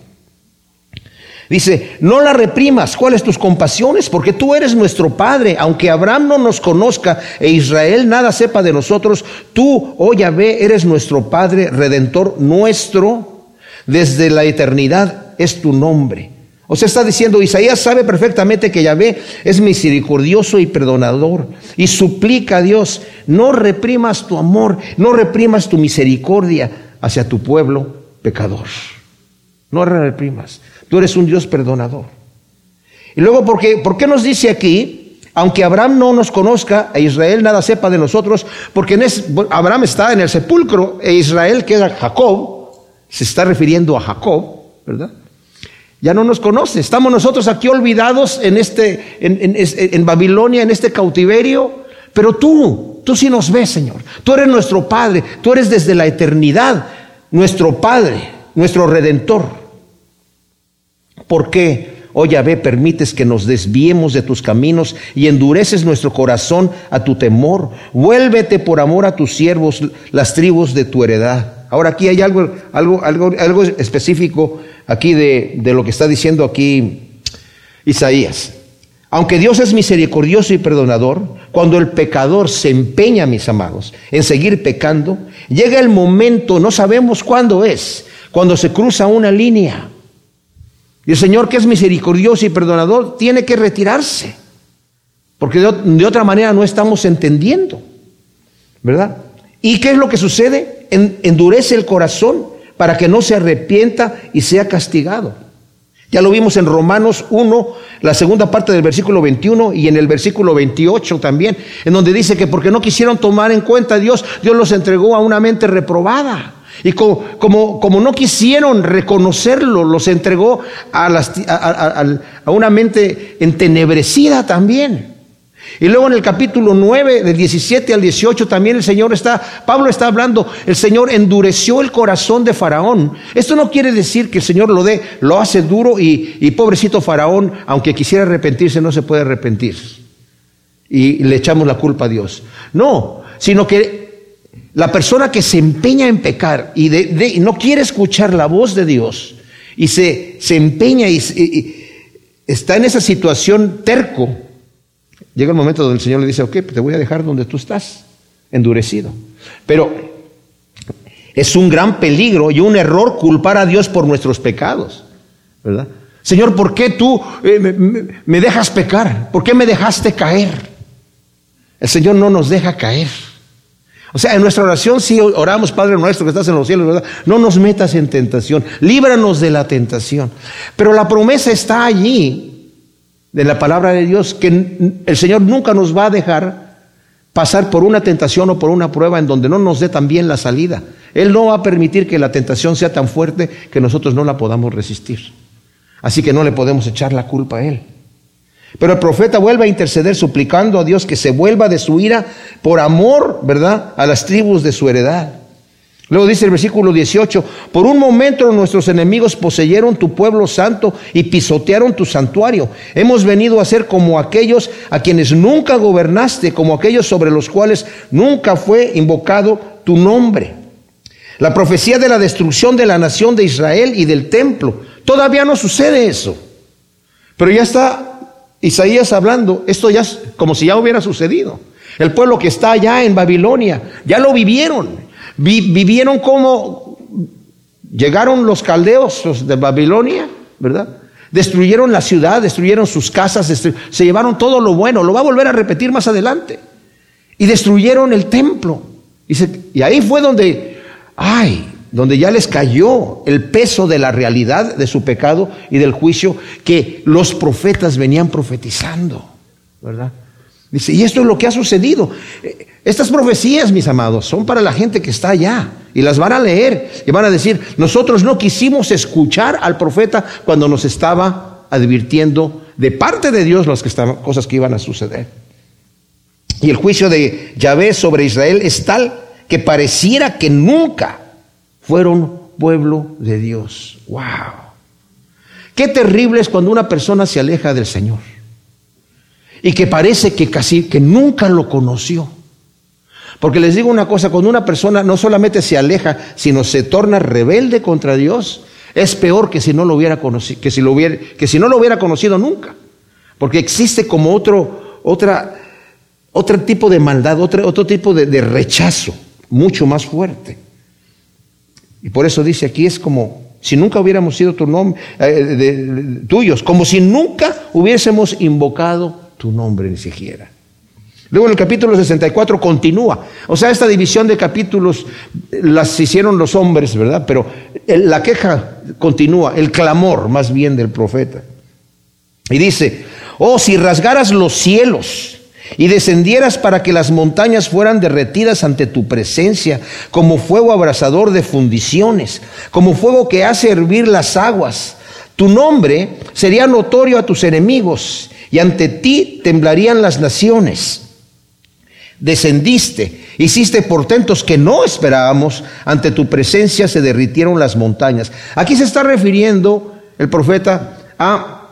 Dice, 1.49 1.97
no 2.01 2.21
la 2.21 2.33
reprimas, 2.33 2.97
¿cuáles 2.97 3.23
tus 3.23 3.39
compasiones? 3.39 4.09
Porque 4.09 4.33
tú 4.33 4.55
eres 4.55 4.75
nuestro 4.75 5.11
Padre, 5.11 5.57
aunque 5.59 5.91
Abraham 5.91 6.29
no 6.29 6.39
nos 6.39 6.61
conozca 6.61 7.21
e 7.39 7.51
Israel 7.51 8.09
nada 8.09 8.33
sepa 8.33 8.63
de 8.63 8.73
nosotros, 8.73 9.25
tú, 9.53 9.95
oh 9.99 10.15
Yahvé, 10.15 10.65
eres 10.65 10.85
nuestro 10.85 11.29
Padre, 11.29 11.69
redentor 11.69 12.37
nuestro, 12.39 13.45
desde 13.87 14.31
la 14.31 14.45
eternidad 14.45 15.35
es 15.37 15.61
tu 15.61 15.73
nombre. 15.73 16.34
O 16.67 16.77
sea, 16.77 16.87
está 16.87 17.05
diciendo, 17.05 17.43
Isaías 17.43 17.79
sabe 17.79 18.05
perfectamente 18.05 18.71
que 18.71 18.83
Yahvé 18.83 19.21
es 19.45 19.61
misericordioso 19.61 20.59
y 20.59 20.67
perdonador 20.67 21.49
y 21.77 21.87
suplica 21.87 22.59
a 22.59 22.63
Dios, 22.63 23.03
no 23.27 23.53
reprimas 23.53 24.27
tu 24.27 24.39
amor, 24.39 24.79
no 24.97 25.13
reprimas 25.13 25.69
tu 25.69 25.77
misericordia 25.77 26.71
hacia 27.03 27.29
tu 27.29 27.41
pueblo 27.41 27.97
pecador. 28.23 28.67
No 29.71 29.85
reprimas. 29.85 30.63
Tú 30.89 30.99
eres 30.99 31.17
un 31.17 31.27
Dios 31.27 31.47
perdonador. 31.47 32.07
Y 33.15 33.21
luego, 33.21 33.45
¿por 33.45 33.59
qué, 33.59 33.79
¿por 33.79 33.99
qué 33.99 34.07
nos 34.07 34.23
dice 34.23 34.49
aquí? 34.49 35.19
Aunque 35.35 35.65
Abraham 35.65 35.99
no 35.99 36.13
nos 36.13 36.31
conozca 36.31 36.91
e 36.95 37.03
Israel 37.03 37.43
nada 37.43 37.61
sepa 37.61 37.91
de 37.91 37.99
nosotros, 37.99 38.47
porque 38.73 38.99
Abraham 39.51 39.85
está 39.85 40.13
en 40.13 40.21
el 40.21 40.29
sepulcro 40.29 40.99
e 41.03 41.13
Israel, 41.13 41.65
que 41.65 41.75
era 41.75 41.91
Jacob, 41.91 42.71
se 43.09 43.25
está 43.25 43.45
refiriendo 43.45 43.97
a 43.97 44.01
Jacob, 44.01 44.63
¿verdad? 44.87 45.11
Ya 46.05 46.13
no 46.13 46.23
nos 46.23 46.39
conoce. 46.39 46.81
Estamos 46.81 47.11
nosotros 47.11 47.49
aquí 47.49 47.67
olvidados 47.67 48.39
en, 48.43 48.59
este, 48.59 49.17
en, 49.21 49.55
en 49.57 50.05
Babilonia, 50.05 50.61
en 50.61 50.71
este 50.71 50.93
cautiverio, 50.93 51.85
pero 52.13 52.35
tú, 52.35 53.01
tú 53.07 53.17
sí 53.17 53.31
nos 53.31 53.51
ves, 53.51 53.71
Señor. 53.71 54.03
Tú 54.23 54.35
eres 54.35 54.49
nuestro 54.49 54.87
Padre, 54.87 55.25
tú 55.41 55.55
eres 55.55 55.71
desde 55.71 55.95
la 55.95 56.05
eternidad 56.05 56.89
nuestro 57.31 57.81
Padre, 57.81 58.29
nuestro 58.55 58.87
Redentor. 58.87 59.47
¿Por 61.27 61.49
qué, 61.49 62.03
oh 62.13 62.27
Yahvé, 62.27 62.59
permites 62.59 63.15
que 63.15 63.25
nos 63.25 63.47
desviemos 63.47 64.13
de 64.13 64.21
tus 64.21 64.43
caminos 64.43 64.97
y 65.15 65.29
endureces 65.29 65.87
nuestro 65.87 66.13
corazón 66.13 66.71
a 66.91 67.03
tu 67.03 67.15
temor? 67.15 67.71
Vuélvete 67.95 68.59
por 68.59 68.79
amor 68.79 69.07
a 69.07 69.17
tus 69.17 69.35
siervos, 69.35 69.83
las 70.11 70.35
tribus 70.35 70.75
de 70.75 70.85
tu 70.85 71.03
heredad. 71.03 71.54
Ahora 71.75 71.91
aquí 71.91 72.09
hay 72.09 72.23
algo, 72.23 72.55
algo, 72.73 73.03
algo, 73.05 73.33
algo 73.39 73.63
específico 73.63 74.61
aquí 74.87 75.15
de, 75.15 75.55
de 75.57 75.75
lo 75.75 75.85
que 75.85 75.91
está 75.91 76.09
diciendo 76.09 76.45
aquí 76.45 77.21
Isaías. 77.85 78.53
Aunque 79.11 79.39
Dios 79.39 79.61
es 79.61 79.73
misericordioso 79.75 80.55
y 80.55 80.59
perdonador, 80.59 81.23
cuando 81.53 81.79
el 81.79 81.89
pecador 81.89 82.49
se 82.49 82.71
empeña, 82.71 83.27
mis 83.27 83.49
amados, 83.49 83.93
en 84.11 84.23
seguir 84.23 84.63
pecando, 84.63 85.19
llega 85.49 85.79
el 85.79 85.89
momento, 85.89 86.59
no 86.59 86.71
sabemos 86.71 87.23
cuándo 87.23 87.65
es, 87.65 88.07
cuando 88.31 88.57
se 88.57 88.71
cruza 88.71 89.07
una 89.07 89.31
línea 89.31 89.91
y 91.07 91.11
el 91.11 91.17
Señor, 91.17 91.49
que 91.49 91.59
es 91.59 91.67
misericordioso 91.67 92.47
y 92.47 92.51
perdonador, 92.51 93.17
tiene 93.19 93.45
que 93.45 93.57
retirarse. 93.57 94.35
Porque 95.39 95.61
de, 95.61 96.07
otra 96.07 96.25
manera 96.25 96.53
no 96.53 96.65
estamos 96.65 97.05
entendiendo. 97.05 97.83
¿Verdad? 98.83 99.19
¿Y 99.61 99.81
qué 99.81 99.91
es 99.91 99.97
lo 99.97 100.09
que 100.09 100.17
sucede? 100.17 100.74
Endurece 100.91 101.75
el 101.75 101.85
corazón 101.85 102.47
para 102.77 102.97
que 102.97 103.09
no 103.09 103.23
se 103.23 103.35
arrepienta 103.35 104.15
y 104.33 104.41
sea 104.41 104.69
castigado. 104.69 105.35
Ya 106.11 106.23
lo 106.23 106.31
vimos 106.31 106.57
en 106.57 106.67
Romanos 106.67 107.25
1, 107.31 107.69
la 108.03 108.15
segunda 108.15 108.49
parte 108.51 108.71
del 108.73 108.83
versículo 108.83 109.21
21 109.21 109.73
y 109.73 109.89
en 109.89 109.97
el 109.97 110.07
versículo 110.07 110.55
28 110.55 111.19
también, 111.19 111.57
en 111.85 111.93
donde 111.93 112.13
dice 112.13 112.37
que 112.37 112.47
porque 112.47 112.71
no 112.71 112.81
quisieron 112.81 113.19
tomar 113.19 113.51
en 113.51 113.63
cuenta 113.63 113.97
a 113.97 113.99
Dios, 113.99 114.25
Dios 114.41 114.55
los 114.55 114.71
entregó 114.71 115.17
a 115.17 115.19
una 115.19 115.41
mente 115.41 115.67
reprobada. 115.67 116.55
Y 116.83 116.93
como, 116.93 117.81
como, 117.81 118.01
no 118.01 118.13
quisieron 118.13 118.83
reconocerlo, 118.83 119.85
los 119.85 120.09
entregó 120.09 120.61
a, 120.93 121.07
a, 121.07 122.51
una 122.51 122.69
mente 122.71 123.37
entenebrecida 123.41 124.45
también. 124.47 125.14
Y 125.81 125.89
luego 125.89 126.07
en 126.07 126.13
el 126.13 126.23
capítulo 126.23 126.75
9, 126.75 127.23
del 127.23 127.37
17 127.37 127.95
al 127.95 128.01
18, 128.01 128.49
también 128.49 128.77
el 128.77 128.83
Señor 128.83 129.13
está, 129.13 129.41
Pablo 129.67 129.91
está 129.91 130.07
hablando, 130.07 130.51
el 130.67 130.77
Señor 130.77 131.13
endureció 131.13 131.81
el 131.81 131.91
corazón 131.91 132.45
de 132.45 132.55
Faraón. 132.55 133.13
Esto 133.35 133.57
no 133.57 133.71
quiere 133.71 133.93
decir 133.93 134.31
que 134.31 134.39
el 134.39 134.45
Señor 134.45 134.71
lo 134.71 134.83
dé, 134.85 135.03
lo 135.21 135.41
hace 135.41 135.63
duro 135.63 135.99
y, 135.99 136.37
y 136.41 136.51
pobrecito 136.53 137.01
Faraón, 137.01 137.53
aunque 137.67 137.95
quisiera 137.95 138.25
arrepentirse, 138.25 138.81
no 138.81 138.93
se 138.93 139.03
puede 139.03 139.23
arrepentir. 139.23 139.77
Y 140.89 141.25
le 141.25 141.37
echamos 141.37 141.67
la 141.67 141.75
culpa 141.75 142.05
a 142.05 142.09
Dios. 142.09 142.43
No, 142.73 143.23
sino 143.39 143.67
que 143.67 144.05
la 144.75 144.91
persona 144.91 145.31
que 145.31 145.43
se 145.43 145.59
empeña 145.59 146.09
en 146.09 146.21
pecar 146.21 146.73
y, 146.75 146.91
no 147.41 147.55
quiere 147.55 147.83
escuchar 147.83 148.35
la 148.35 148.47
voz 148.47 148.75
de 148.75 148.85
Dios 148.85 149.37
y 149.77 149.89
se, 149.89 150.37
se 150.41 150.57
empeña 150.57 151.09
y, 151.09 151.81
está 152.47 152.77
en 152.77 152.85
esa 152.85 153.01
situación 153.01 153.83
terco, 153.85 154.37
llega 155.35 155.51
el 155.51 155.57
momento 155.57 155.83
donde 155.83 155.97
el 155.97 156.01
Señor 156.01 156.21
le 156.21 156.27
dice, 156.27 156.43
ok, 156.43 156.53
te 156.73 156.81
voy 156.81 156.95
a 156.95 156.99
dejar 156.99 157.25
donde 157.25 157.45
tú 157.45 157.57
estás, 157.57 158.05
endurecido. 158.51 159.11
Pero 159.67 159.93
es 161.35 161.57
un 161.57 161.69
gran 161.69 161.99
peligro 161.99 162.51
y 162.51 162.61
un 162.61 162.77
error 162.77 163.17
culpar 163.17 163.57
a 163.57 163.67
Dios 163.67 163.89
por 163.89 164.07
nuestros 164.07 164.39
pecados, 164.39 165.05
¿verdad? 165.63 165.89
Señor, 166.23 166.55
¿por 166.55 166.73
qué 166.73 166.91
tú 166.91 167.21
eh, 167.43 167.59
me 168.25 168.41
dejas 168.41 168.71
pecar? 168.71 169.31
¿Por 169.31 169.45
qué 169.45 169.53
me 169.53 169.67
dejaste 169.67 170.13
caer? 170.13 170.71
El 171.79 171.89
Señor 171.89 172.15
no 172.15 172.31
nos 172.31 172.49
deja 172.49 172.77
caer. 172.77 173.09
O 174.15 174.19
sea, 174.19 174.35
en 174.35 174.43
nuestra 174.43 174.63
oración 174.63 175.01
sí 175.01 175.21
oramos, 175.21 175.73
Padre 175.73 175.99
nuestro 175.99 176.25
que 176.25 176.31
estás 176.31 176.47
en 176.47 176.55
los 176.55 176.69
cielos, 176.69 176.87
¿verdad? 176.87 177.05
No 177.27 177.37
nos 177.37 177.59
metas 177.59 177.97
en 177.97 178.09
tentación, 178.09 178.65
líbranos 178.79 179.41
de 179.41 179.51
la 179.51 179.67
tentación. 179.67 180.31
Pero 180.77 180.93
la 180.93 181.09
promesa 181.09 181.51
está 181.51 181.85
allí, 181.85 182.54
de 183.35 183.43
la 183.43 183.59
palabra 183.59 183.91
de 183.91 184.07
Dios, 184.07 184.33
que 184.33 185.03
el 185.05 185.17
Señor 185.17 185.43
nunca 185.43 185.75
nos 185.75 185.95
va 185.95 186.07
a 186.07 186.11
dejar 186.11 186.77
pasar 187.33 187.69
por 187.69 187.83
una 187.83 188.01
tentación 188.01 188.49
o 188.49 188.61
por 188.61 188.71
una 188.71 188.93
prueba 188.93 189.19
en 189.19 189.27
donde 189.27 189.49
no 189.49 189.59
nos 189.59 189.81
dé 189.81 189.89
también 189.89 190.29
la 190.29 190.37
salida. 190.37 190.85
Él 191.15 191.33
no 191.33 191.47
va 191.47 191.55
a 191.55 191.63
permitir 191.63 192.07
que 192.07 192.21
la 192.21 192.31
tentación 192.31 192.77
sea 192.77 192.93
tan 192.93 193.09
fuerte 193.09 193.51
que 193.73 193.81
nosotros 193.81 194.15
no 194.15 194.23
la 194.23 194.37
podamos 194.37 194.73
resistir. 194.73 195.33
Así 196.01 196.23
que 196.23 196.33
no 196.33 196.45
le 196.45 196.53
podemos 196.53 196.87
echar 196.87 197.13
la 197.13 197.27
culpa 197.27 197.57
a 197.57 197.65
Él. 197.65 197.83
Pero 198.79 198.93
el 198.93 198.99
profeta 199.01 199.39
vuelve 199.39 199.65
a 199.65 199.69
interceder 199.69 200.15
suplicando 200.15 200.79
a 200.79 200.85
Dios 200.85 201.05
que 201.05 201.17
se 201.17 201.33
vuelva 201.33 201.69
de 201.69 201.81
su 201.81 201.99
ira 201.99 202.25
por 202.63 202.79
amor, 202.79 203.41
¿verdad?, 203.43 203.95
a 203.97 204.07
las 204.07 204.27
tribus 204.27 204.63
de 204.63 204.71
su 204.71 204.89
heredad. 204.89 205.33
Luego 206.11 206.27
dice 206.27 206.45
el 206.45 206.51
versículo 206.51 206.93
18, 206.93 207.45
por 207.73 207.87
un 207.87 207.99
momento 207.99 208.53
nuestros 208.53 208.89
enemigos 208.89 209.37
poseyeron 209.37 209.97
tu 209.97 210.15
pueblo 210.15 210.47
santo 210.47 210.93
y 211.15 211.23
pisotearon 211.25 211.97
tu 211.97 212.05
santuario. 212.05 212.69
Hemos 212.95 213.25
venido 213.25 213.59
a 213.59 213.65
ser 213.65 213.87
como 213.87 214.19
aquellos 214.19 214.71
a 214.91 215.01
quienes 215.01 215.33
nunca 215.33 215.77
gobernaste, 215.77 216.53
como 216.53 216.75
aquellos 216.75 217.07
sobre 217.07 217.31
los 217.31 217.49
cuales 217.49 217.87
nunca 218.11 218.55
fue 218.55 218.93
invocado 218.95 219.59
tu 219.85 219.97
nombre. 219.97 220.55
La 221.39 221.55
profecía 221.55 221.99
de 221.99 222.11
la 222.11 222.19
destrucción 222.19 222.77
de 222.77 222.85
la 222.85 222.99
nación 222.99 223.35
de 223.35 223.45
Israel 223.45 223.95
y 223.97 224.05
del 224.05 224.29
templo. 224.29 224.83
Todavía 225.07 225.47
no 225.47 225.57
sucede 225.57 226.07
eso. 226.07 226.37
Pero 227.39 227.51
ya 227.51 227.63
está 227.63 228.21
Isaías 228.61 229.13
hablando, 229.15 229.65
esto 229.67 229.89
ya 229.89 230.03
es 230.03 230.21
como 230.37 230.55
si 230.55 230.67
ya 230.67 230.77
hubiera 230.77 231.01
sucedido. 231.01 231.61
El 231.99 232.13
pueblo 232.13 232.39
que 232.39 232.49
está 232.49 232.73
allá 232.73 233.05
en 233.05 233.15
Babilonia, 233.15 233.81
ya 234.05 234.19
lo 234.19 234.33
vivieron 234.33 235.04
vivieron 235.37 236.19
como 236.19 236.99
llegaron 237.91 238.47
los 238.47 238.63
caldeos 238.63 239.47
de 239.47 239.57
Babilonia, 239.57 240.29
¿verdad? 240.59 240.89
Destruyeron 241.31 241.91
la 241.91 242.01
ciudad, 242.01 242.43
destruyeron 242.43 242.87
sus 242.87 243.11
casas, 243.11 243.47
se 243.47 244.05
llevaron 244.05 244.39
todo 244.39 244.61
lo 244.61 244.75
bueno, 244.75 245.03
lo 245.03 245.13
va 245.13 245.21
a 245.21 245.25
volver 245.25 245.49
a 245.49 245.53
repetir 245.53 245.91
más 245.91 246.07
adelante. 246.07 246.59
Y 247.39 247.47
destruyeron 247.47 248.13
el 248.13 248.27
templo. 248.27 248.83
Y, 249.27 249.83
ahí 249.83 250.01
fue 250.01 250.21
donde, 250.21 250.81
ay, 251.17 251.67
donde 251.91 252.19
ya 252.19 252.31
les 252.31 252.47
cayó 252.47 253.25
el 253.27 253.45
peso 253.45 253.87
de 253.87 253.99
la 253.99 254.13
realidad 254.13 254.77
de 254.77 254.87
su 254.87 255.03
pecado 255.03 255.51
y 255.71 255.79
del 255.79 255.93
juicio 255.93 256.37
que 256.63 257.03
los 257.05 257.35
profetas 257.35 257.97
venían 257.97 258.29
profetizando, 258.29 259.25
¿verdad? 259.81 260.13
Dice, 260.71 260.93
y 260.93 261.03
esto 261.03 261.21
es 261.21 261.27
lo 261.27 261.39
que 261.39 261.47
ha 261.47 261.53
sucedido. 261.53 262.11
Estas 262.85 263.09
profecías, 263.09 263.73
mis 263.73 263.89
amados, 263.89 264.27
son 264.27 264.45
para 264.45 264.61
la 264.61 264.73
gente 264.73 265.01
que 265.01 265.11
está 265.11 265.31
allá. 265.31 265.71
Y 265.95 266.03
las 266.03 266.19
van 266.19 266.33
a 266.33 266.41
leer 266.41 267.05
y 267.07 267.11
van 267.13 267.25
a 267.25 267.31
decir, 267.31 267.61
nosotros 267.77 268.25
no 268.25 268.37
quisimos 268.37 268.91
escuchar 268.91 269.59
al 269.63 269.79
profeta 269.79 270.25
cuando 270.45 270.69
nos 270.69 270.85
estaba 270.85 271.67
advirtiendo 271.71 272.67
de 272.77 272.91
parte 272.91 273.31
de 273.31 273.45
Dios 273.45 273.67
las 273.67 273.83
cosas 273.83 274.47
que 274.47 274.57
iban 274.57 274.75
a 274.75 274.79
suceder. 274.79 275.29
Y 276.61 276.71
el 276.71 276.77
juicio 276.77 277.09
de 277.09 277.55
Yahvé 277.57 277.95
sobre 277.95 278.25
Israel 278.25 278.61
es 278.63 278.85
tal 278.85 279.21
que 279.49 279.59
pareciera 279.59 280.37
que 280.39 280.51
nunca 280.51 281.21
fueron 281.81 282.41
pueblo 282.59 283.17
de 283.19 283.39
Dios. 283.39 283.99
¡Wow! 284.09 284.23
Qué 285.75 285.89
terrible 285.89 286.41
es 286.41 286.49
cuando 286.49 286.71
una 286.71 286.89
persona 286.89 287.27
se 287.27 287.41
aleja 287.41 287.75
del 287.75 287.87
Señor 287.87 288.19
y 289.63 289.73
que 289.73 289.87
parece 289.87 290.35
que 290.35 290.51
casi 290.51 290.85
que 290.85 291.01
nunca 291.01 291.49
lo 291.49 291.69
conoció. 291.69 292.29
Porque 293.45 293.61
les 293.61 293.75
digo 293.75 293.91
una 293.91 294.09
cosa, 294.09 294.31
cuando 294.31 294.49
una 294.49 294.65
persona 294.65 295.03
no 295.03 295.19
solamente 295.19 295.61
se 295.61 295.77
aleja, 295.77 296.17
sino 296.35 296.65
se 296.65 296.83
torna 296.83 297.19
rebelde 297.19 297.83
contra 297.83 298.17
Dios, 298.17 298.63
es 298.95 299.15
peor 299.15 299.51
que 299.51 299.61
si 299.61 299.75
no 299.75 299.85
lo 299.85 299.97
hubiera 299.97 300.19
conocido, 300.19 300.63
que 300.63 300.71
si, 300.71 300.81
lo 300.81 300.93
hubiera, 300.93 301.99
conocido 301.99 302.39
nunca. 302.39 302.75
Porque 303.37 303.59
existe 303.59 304.07
como 304.07 304.33
otro, 304.33 305.01
otra, 305.03 305.57
otro 306.33 306.59
tipo 306.61 306.89
de 306.89 306.99
maldad, 306.99 307.39
otro, 307.39 307.69
otro 307.69 307.85
tipo 307.85 308.15
de, 308.15 308.41
rechazo, 308.41 309.15
mucho 309.51 309.85
más 309.85 310.07
fuerte. 310.07 310.57
Y 312.03 312.09
por 312.09 312.25
eso 312.25 312.43
dice 312.43 312.65
aquí 312.65 312.87
es 312.87 312.99
como 312.99 313.43
si 313.61 313.77
nunca 313.77 314.01
hubiéramos 314.01 314.39
sido 314.39 314.55
tu 314.55 314.67
nombre, 314.67 314.99
eh, 315.19 316.23
tuyos, 316.27 316.63
como 316.63 316.87
si 316.87 316.99
nunca 316.99 317.55
hubiésemos 317.75 318.41
invocado 318.41 319.21
tu 319.37 319.53
nombre 319.53 319.91
ni 319.91 319.99
siquiera. 319.99 320.54
Luego 321.35 321.49
en 321.49 321.51
el 321.51 321.59
capítulo 321.59 321.97
64 321.97 322.61
continúa. 322.61 323.27
O 323.49 323.57
sea, 323.57 323.69
esta 323.69 323.89
división 323.89 324.29
de 324.29 324.37
capítulos 324.37 325.05
las 325.51 325.99
hicieron 325.99 326.39
los 326.39 326.55
hombres, 326.55 326.95
¿verdad? 326.95 327.25
Pero 327.27 327.45
la 327.89 328.23
queja 328.23 328.77
continúa, 329.01 329.55
el 329.57 329.73
clamor 329.73 330.29
más 330.29 330.53
bien 330.53 330.77
del 330.77 330.91
profeta. 330.91 331.43
Y 332.49 332.57
dice, 332.57 333.05
oh, 333.39 333.59
si 333.59 333.77
rasgaras 333.77 334.31
los 334.31 334.53
cielos 334.53 335.39
y 335.77 335.89
descendieras 335.89 336.57
para 336.57 336.85
que 336.85 336.93
las 336.93 337.11
montañas 337.11 337.69
fueran 337.69 337.99
derretidas 337.99 338.63
ante 338.63 338.87
tu 338.87 339.09
presencia, 339.09 339.81
como 340.13 340.39
fuego 340.39 340.71
abrasador 340.71 341.33
de 341.33 341.43
fundiciones, 341.43 342.43
como 342.71 342.95
fuego 342.95 343.29
que 343.29 343.43
hace 343.43 343.73
hervir 343.73 344.07
las 344.07 344.37
aguas, 344.37 344.99
tu 345.35 345.49
nombre 345.49 346.11
sería 346.33 346.69
notorio 346.69 347.19
a 347.19 347.27
tus 347.27 347.43
enemigos 347.43 348.31
y 348.53 348.61
ante 348.61 348.89
ti 348.89 349.41
temblarían 349.43 350.01
las 350.01 350.21
naciones. 350.21 351.04
Descendiste, 352.21 353.27
hiciste 353.39 353.83
portentos 353.83 354.45
que 354.45 354.57
no 354.57 354.85
esperábamos, 354.85 355.65
ante 355.85 356.11
tu 356.11 356.29
presencia 356.29 356.89
se 356.89 357.01
derritieron 357.01 357.59
las 357.59 357.77
montañas. 357.77 358.33
Aquí 358.55 358.77
se 358.77 358.85
está 358.85 359.03
refiriendo 359.03 359.95
el 360.19 360.29
profeta 360.29 360.99
a 361.19 361.69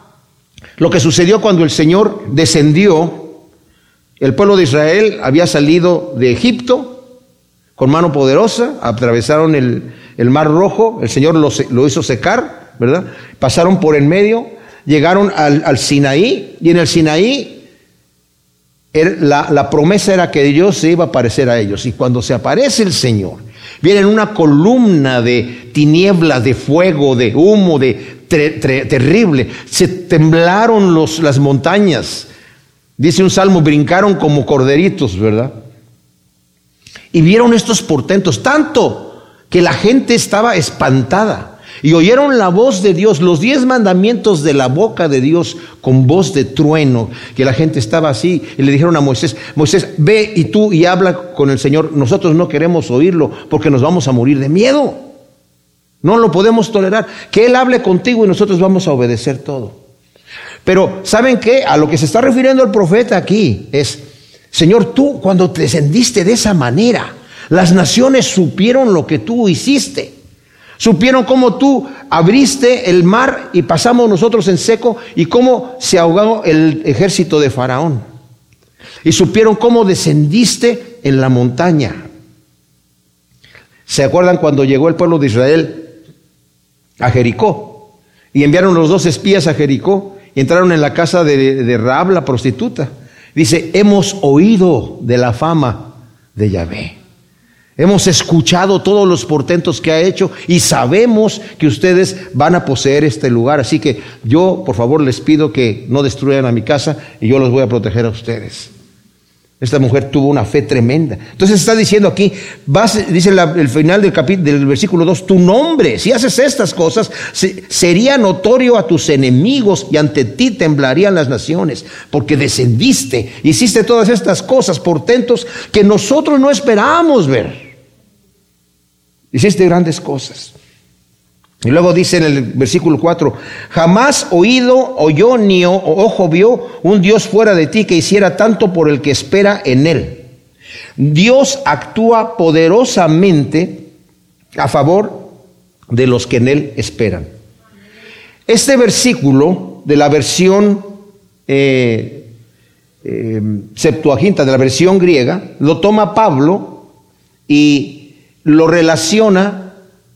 lo 0.76 0.90
que 0.90 1.00
sucedió 1.00 1.40
cuando 1.40 1.64
el 1.64 1.70
Señor 1.70 2.24
descendió. 2.28 3.30
El 4.18 4.34
pueblo 4.34 4.56
de 4.56 4.64
Israel 4.64 5.20
había 5.22 5.46
salido 5.46 6.14
de 6.16 6.32
Egipto 6.32 7.18
con 7.74 7.90
mano 7.90 8.12
poderosa, 8.12 8.74
atravesaron 8.82 9.54
el, 9.54 10.30
mar 10.30 10.48
rojo, 10.48 11.00
el 11.02 11.08
Señor 11.08 11.34
lo, 11.34 11.50
lo 11.70 11.86
hizo 11.86 12.02
secar, 12.02 12.72
¿verdad? 12.78 13.06
Pasaron 13.38 13.80
por 13.80 13.96
en 13.96 14.08
medio 14.08 14.46
llegaron 14.84 15.32
al, 15.34 15.78
Sinaí 15.78 16.56
y 16.60 16.70
en 16.70 16.78
el 16.78 16.86
Sinaí 16.86 17.51
la, 18.92 19.70
promesa 19.70 20.12
era 20.12 20.30
que 20.30 20.44
Dios 20.44 20.76
se 20.76 20.90
iba 20.90 21.04
a 21.04 21.06
aparecer 21.08 21.48
a 21.48 21.58
ellos. 21.58 21.86
Y 21.86 21.92
cuando 21.92 22.20
se 22.20 22.34
aparece 22.34 22.82
el 22.82 22.92
Señor, 22.92 23.36
viene 23.80 24.00
en 24.00 24.06
una 24.06 24.34
columna 24.34 25.22
de 25.22 25.70
tinieblas, 25.72 26.44
de 26.44 26.54
fuego, 26.54 27.16
de 27.16 27.34
humo, 27.34 27.78
de 27.78 27.94
terrible. 28.28 29.50
Se 29.70 29.88
temblaron 29.88 30.94
las 31.22 31.38
montañas. 31.38 32.28
Dice 32.96 33.22
un 33.22 33.30
salmo, 33.30 33.62
brincaron 33.62 34.16
como 34.16 34.44
corderitos, 34.44 35.18
¿verdad? 35.18 35.52
Y 37.12 37.22
vieron 37.22 37.54
estos 37.54 37.82
portentos, 37.82 38.42
tanto 38.42 39.24
que 39.48 39.62
la 39.62 39.72
gente 39.72 40.14
estaba 40.14 40.56
espantada 40.56 41.51
y 41.82 41.92
oyeron 41.94 42.38
la 42.38 42.48
voz 42.48 42.82
de 42.82 42.94
Dios, 42.94 43.20
los 43.20 43.40
diez 43.40 43.64
mandamientos 43.66 44.42
de 44.42 44.54
la 44.54 44.68
boca 44.68 45.08
de 45.08 45.20
Dios 45.20 45.56
con 45.80 46.06
voz 46.06 46.32
de 46.32 46.44
trueno, 46.44 47.10
que 47.34 47.44
la 47.44 47.52
gente 47.52 47.80
estaba 47.80 48.08
así 48.08 48.42
y 48.56 48.62
le 48.62 48.70
dijeron 48.70 48.96
a 48.96 49.00
Moisés, 49.00 49.36
Moisés, 49.56 49.88
ve 49.98 50.32
y 50.36 50.44
tú 50.44 50.72
y 50.72 50.86
habla 50.86 51.34
con 51.34 51.50
el 51.50 51.58
Señor, 51.58 51.92
nosotros 51.92 52.36
no 52.36 52.48
queremos 52.48 52.90
oírlo 52.90 53.30
porque 53.50 53.70
nos 53.70 53.82
vamos 53.82 54.06
a 54.06 54.12
morir 54.12 54.38
de 54.38 54.48
miedo. 54.48 54.94
No 56.02 56.18
lo 56.18 56.30
podemos 56.30 56.70
tolerar. 56.72 57.06
Que 57.30 57.46
Él 57.46 57.56
hable 57.56 57.80
contigo 57.80 58.24
y 58.24 58.28
nosotros 58.28 58.60
vamos 58.60 58.86
a 58.88 58.92
obedecer 58.92 59.38
todo. 59.38 59.82
Pero, 60.64 61.00
¿saben 61.04 61.38
qué? 61.38 61.64
A 61.64 61.76
lo 61.76 61.88
que 61.88 61.98
se 61.98 62.06
está 62.06 62.20
refiriendo 62.20 62.62
el 62.62 62.70
profeta 62.70 63.16
aquí 63.16 63.68
es, 63.72 63.98
Señor, 64.50 64.94
tú 64.94 65.20
cuando 65.20 65.50
te 65.50 65.62
descendiste 65.62 66.24
de 66.24 66.32
esa 66.32 66.54
manera, 66.54 67.14
las 67.48 67.72
naciones 67.72 68.26
supieron 68.26 68.92
lo 68.92 69.06
que 69.06 69.18
tú 69.18 69.48
hiciste. 69.48 70.21
Supieron 70.82 71.22
cómo 71.22 71.58
tú 71.58 71.88
abriste 72.10 72.90
el 72.90 73.04
mar 73.04 73.50
y 73.52 73.62
pasamos 73.62 74.10
nosotros 74.10 74.48
en 74.48 74.58
seco 74.58 74.96
y 75.14 75.26
cómo 75.26 75.76
se 75.78 75.96
ahogó 75.96 76.42
el 76.42 76.82
ejército 76.84 77.38
de 77.38 77.50
Faraón. 77.50 78.02
Y 79.04 79.12
supieron 79.12 79.54
cómo 79.54 79.84
descendiste 79.84 80.98
en 81.04 81.20
la 81.20 81.28
montaña. 81.28 81.94
¿Se 83.84 84.02
acuerdan 84.02 84.38
cuando 84.38 84.64
llegó 84.64 84.88
el 84.88 84.96
pueblo 84.96 85.20
de 85.20 85.28
Israel 85.28 85.88
a 86.98 87.12
Jericó? 87.12 88.00
Y 88.32 88.42
enviaron 88.42 88.74
los 88.74 88.88
dos 88.88 89.06
espías 89.06 89.46
a 89.46 89.54
Jericó 89.54 90.16
y 90.34 90.40
entraron 90.40 90.72
en 90.72 90.80
la 90.80 90.92
casa 90.94 91.22
de, 91.22 91.62
de 91.62 91.78
Raab, 91.78 92.10
la 92.10 92.24
prostituta. 92.24 92.90
Dice, 93.36 93.70
hemos 93.74 94.16
oído 94.20 94.98
de 95.02 95.16
la 95.16 95.32
fama 95.32 95.94
de 96.34 96.50
Yahvé. 96.50 97.01
Hemos 97.76 98.06
escuchado 98.06 98.82
todos 98.82 99.08
los 99.08 99.24
portentos 99.24 99.80
que 99.80 99.92
ha 99.92 100.00
hecho 100.00 100.30
y 100.46 100.60
sabemos 100.60 101.40
que 101.56 101.66
ustedes 101.66 102.28
van 102.34 102.54
a 102.54 102.66
poseer 102.66 103.04
este 103.04 103.30
lugar. 103.30 103.60
Así 103.60 103.78
que 103.78 104.02
yo, 104.24 104.62
por 104.66 104.76
favor, 104.76 105.00
les 105.00 105.20
pido 105.20 105.52
que 105.52 105.86
no 105.88 106.02
destruyan 106.02 106.44
a 106.44 106.52
mi 106.52 106.62
casa 106.62 106.98
y 107.20 107.28
yo 107.28 107.38
los 107.38 107.50
voy 107.50 107.62
a 107.62 107.68
proteger 107.68 108.04
a 108.04 108.10
ustedes. 108.10 108.71
Esta 109.62 109.78
mujer 109.78 110.10
tuvo 110.10 110.26
una 110.26 110.44
fe 110.44 110.62
tremenda. 110.62 111.16
Entonces 111.30 111.60
está 111.60 111.76
diciendo 111.76 112.08
aquí, 112.08 112.32
dice 113.10 113.30
el 113.30 113.68
final 113.68 114.02
del, 114.02 114.66
versículo 114.66 115.04
2, 115.04 115.24
tu 115.24 115.38
nombre, 115.38 116.00
si 116.00 116.10
haces 116.10 116.36
estas 116.40 116.74
cosas, 116.74 117.08
sería 117.68 118.18
notorio 118.18 118.76
a 118.76 118.88
tus 118.88 119.08
enemigos 119.08 119.86
y 119.88 119.98
ante 119.98 120.24
ti 120.24 120.50
temblarían 120.50 121.14
las 121.14 121.28
naciones, 121.28 121.84
porque 122.10 122.36
descendiste, 122.36 123.34
hiciste 123.44 123.84
todas 123.84 124.08
estas 124.08 124.42
cosas, 124.42 124.80
portentos 124.80 125.46
que 125.70 125.84
nosotros 125.84 126.40
no 126.40 126.50
esperábamos 126.50 127.28
ver. 127.28 127.76
Hiciste 129.30 129.64
grandes 129.64 130.00
cosas. 130.00 130.54
Y 131.64 131.70
luego 131.70 131.92
dice 131.92 132.16
en 132.16 132.24
el 132.24 132.42
versículo 132.42 132.98
4, 132.98 133.34
jamás 133.70 134.26
oído, 134.30 134.96
oyó 134.96 135.38
ni 135.38 135.64
ojo 135.64 136.28
vio 136.28 136.66
un 136.82 137.00
Dios 137.00 137.28
fuera 137.28 137.54
de 137.54 137.68
ti 137.68 137.84
que 137.84 137.94
hiciera 137.94 138.36
tanto 138.36 138.72
por 138.72 138.88
el 138.88 139.00
que 139.00 139.12
espera 139.12 139.62
en 139.64 139.86
él. 139.86 140.18
Dios 140.96 141.60
actúa 141.64 142.36
poderosamente 142.36 143.88
a 144.56 144.68
favor 144.68 145.30
de 145.88 146.06
los 146.06 146.26
que 146.26 146.36
en 146.38 146.48
Él 146.48 146.72
esperan. 146.76 147.26
Este 148.46 148.76
versículo 148.76 149.82
de 149.84 149.96
la 149.96 150.08
versión 150.08 150.84
eh, 151.46 152.30
eh, 153.04 153.42
Septuaginta, 153.74 154.44
de 154.44 154.52
la 154.52 154.58
versión 154.58 154.98
griega, 154.98 155.42
lo 155.58 155.80
toma 155.80 156.14
Pablo 156.14 156.86
y 157.48 158.14
lo 158.44 158.66
relaciona 158.66 159.71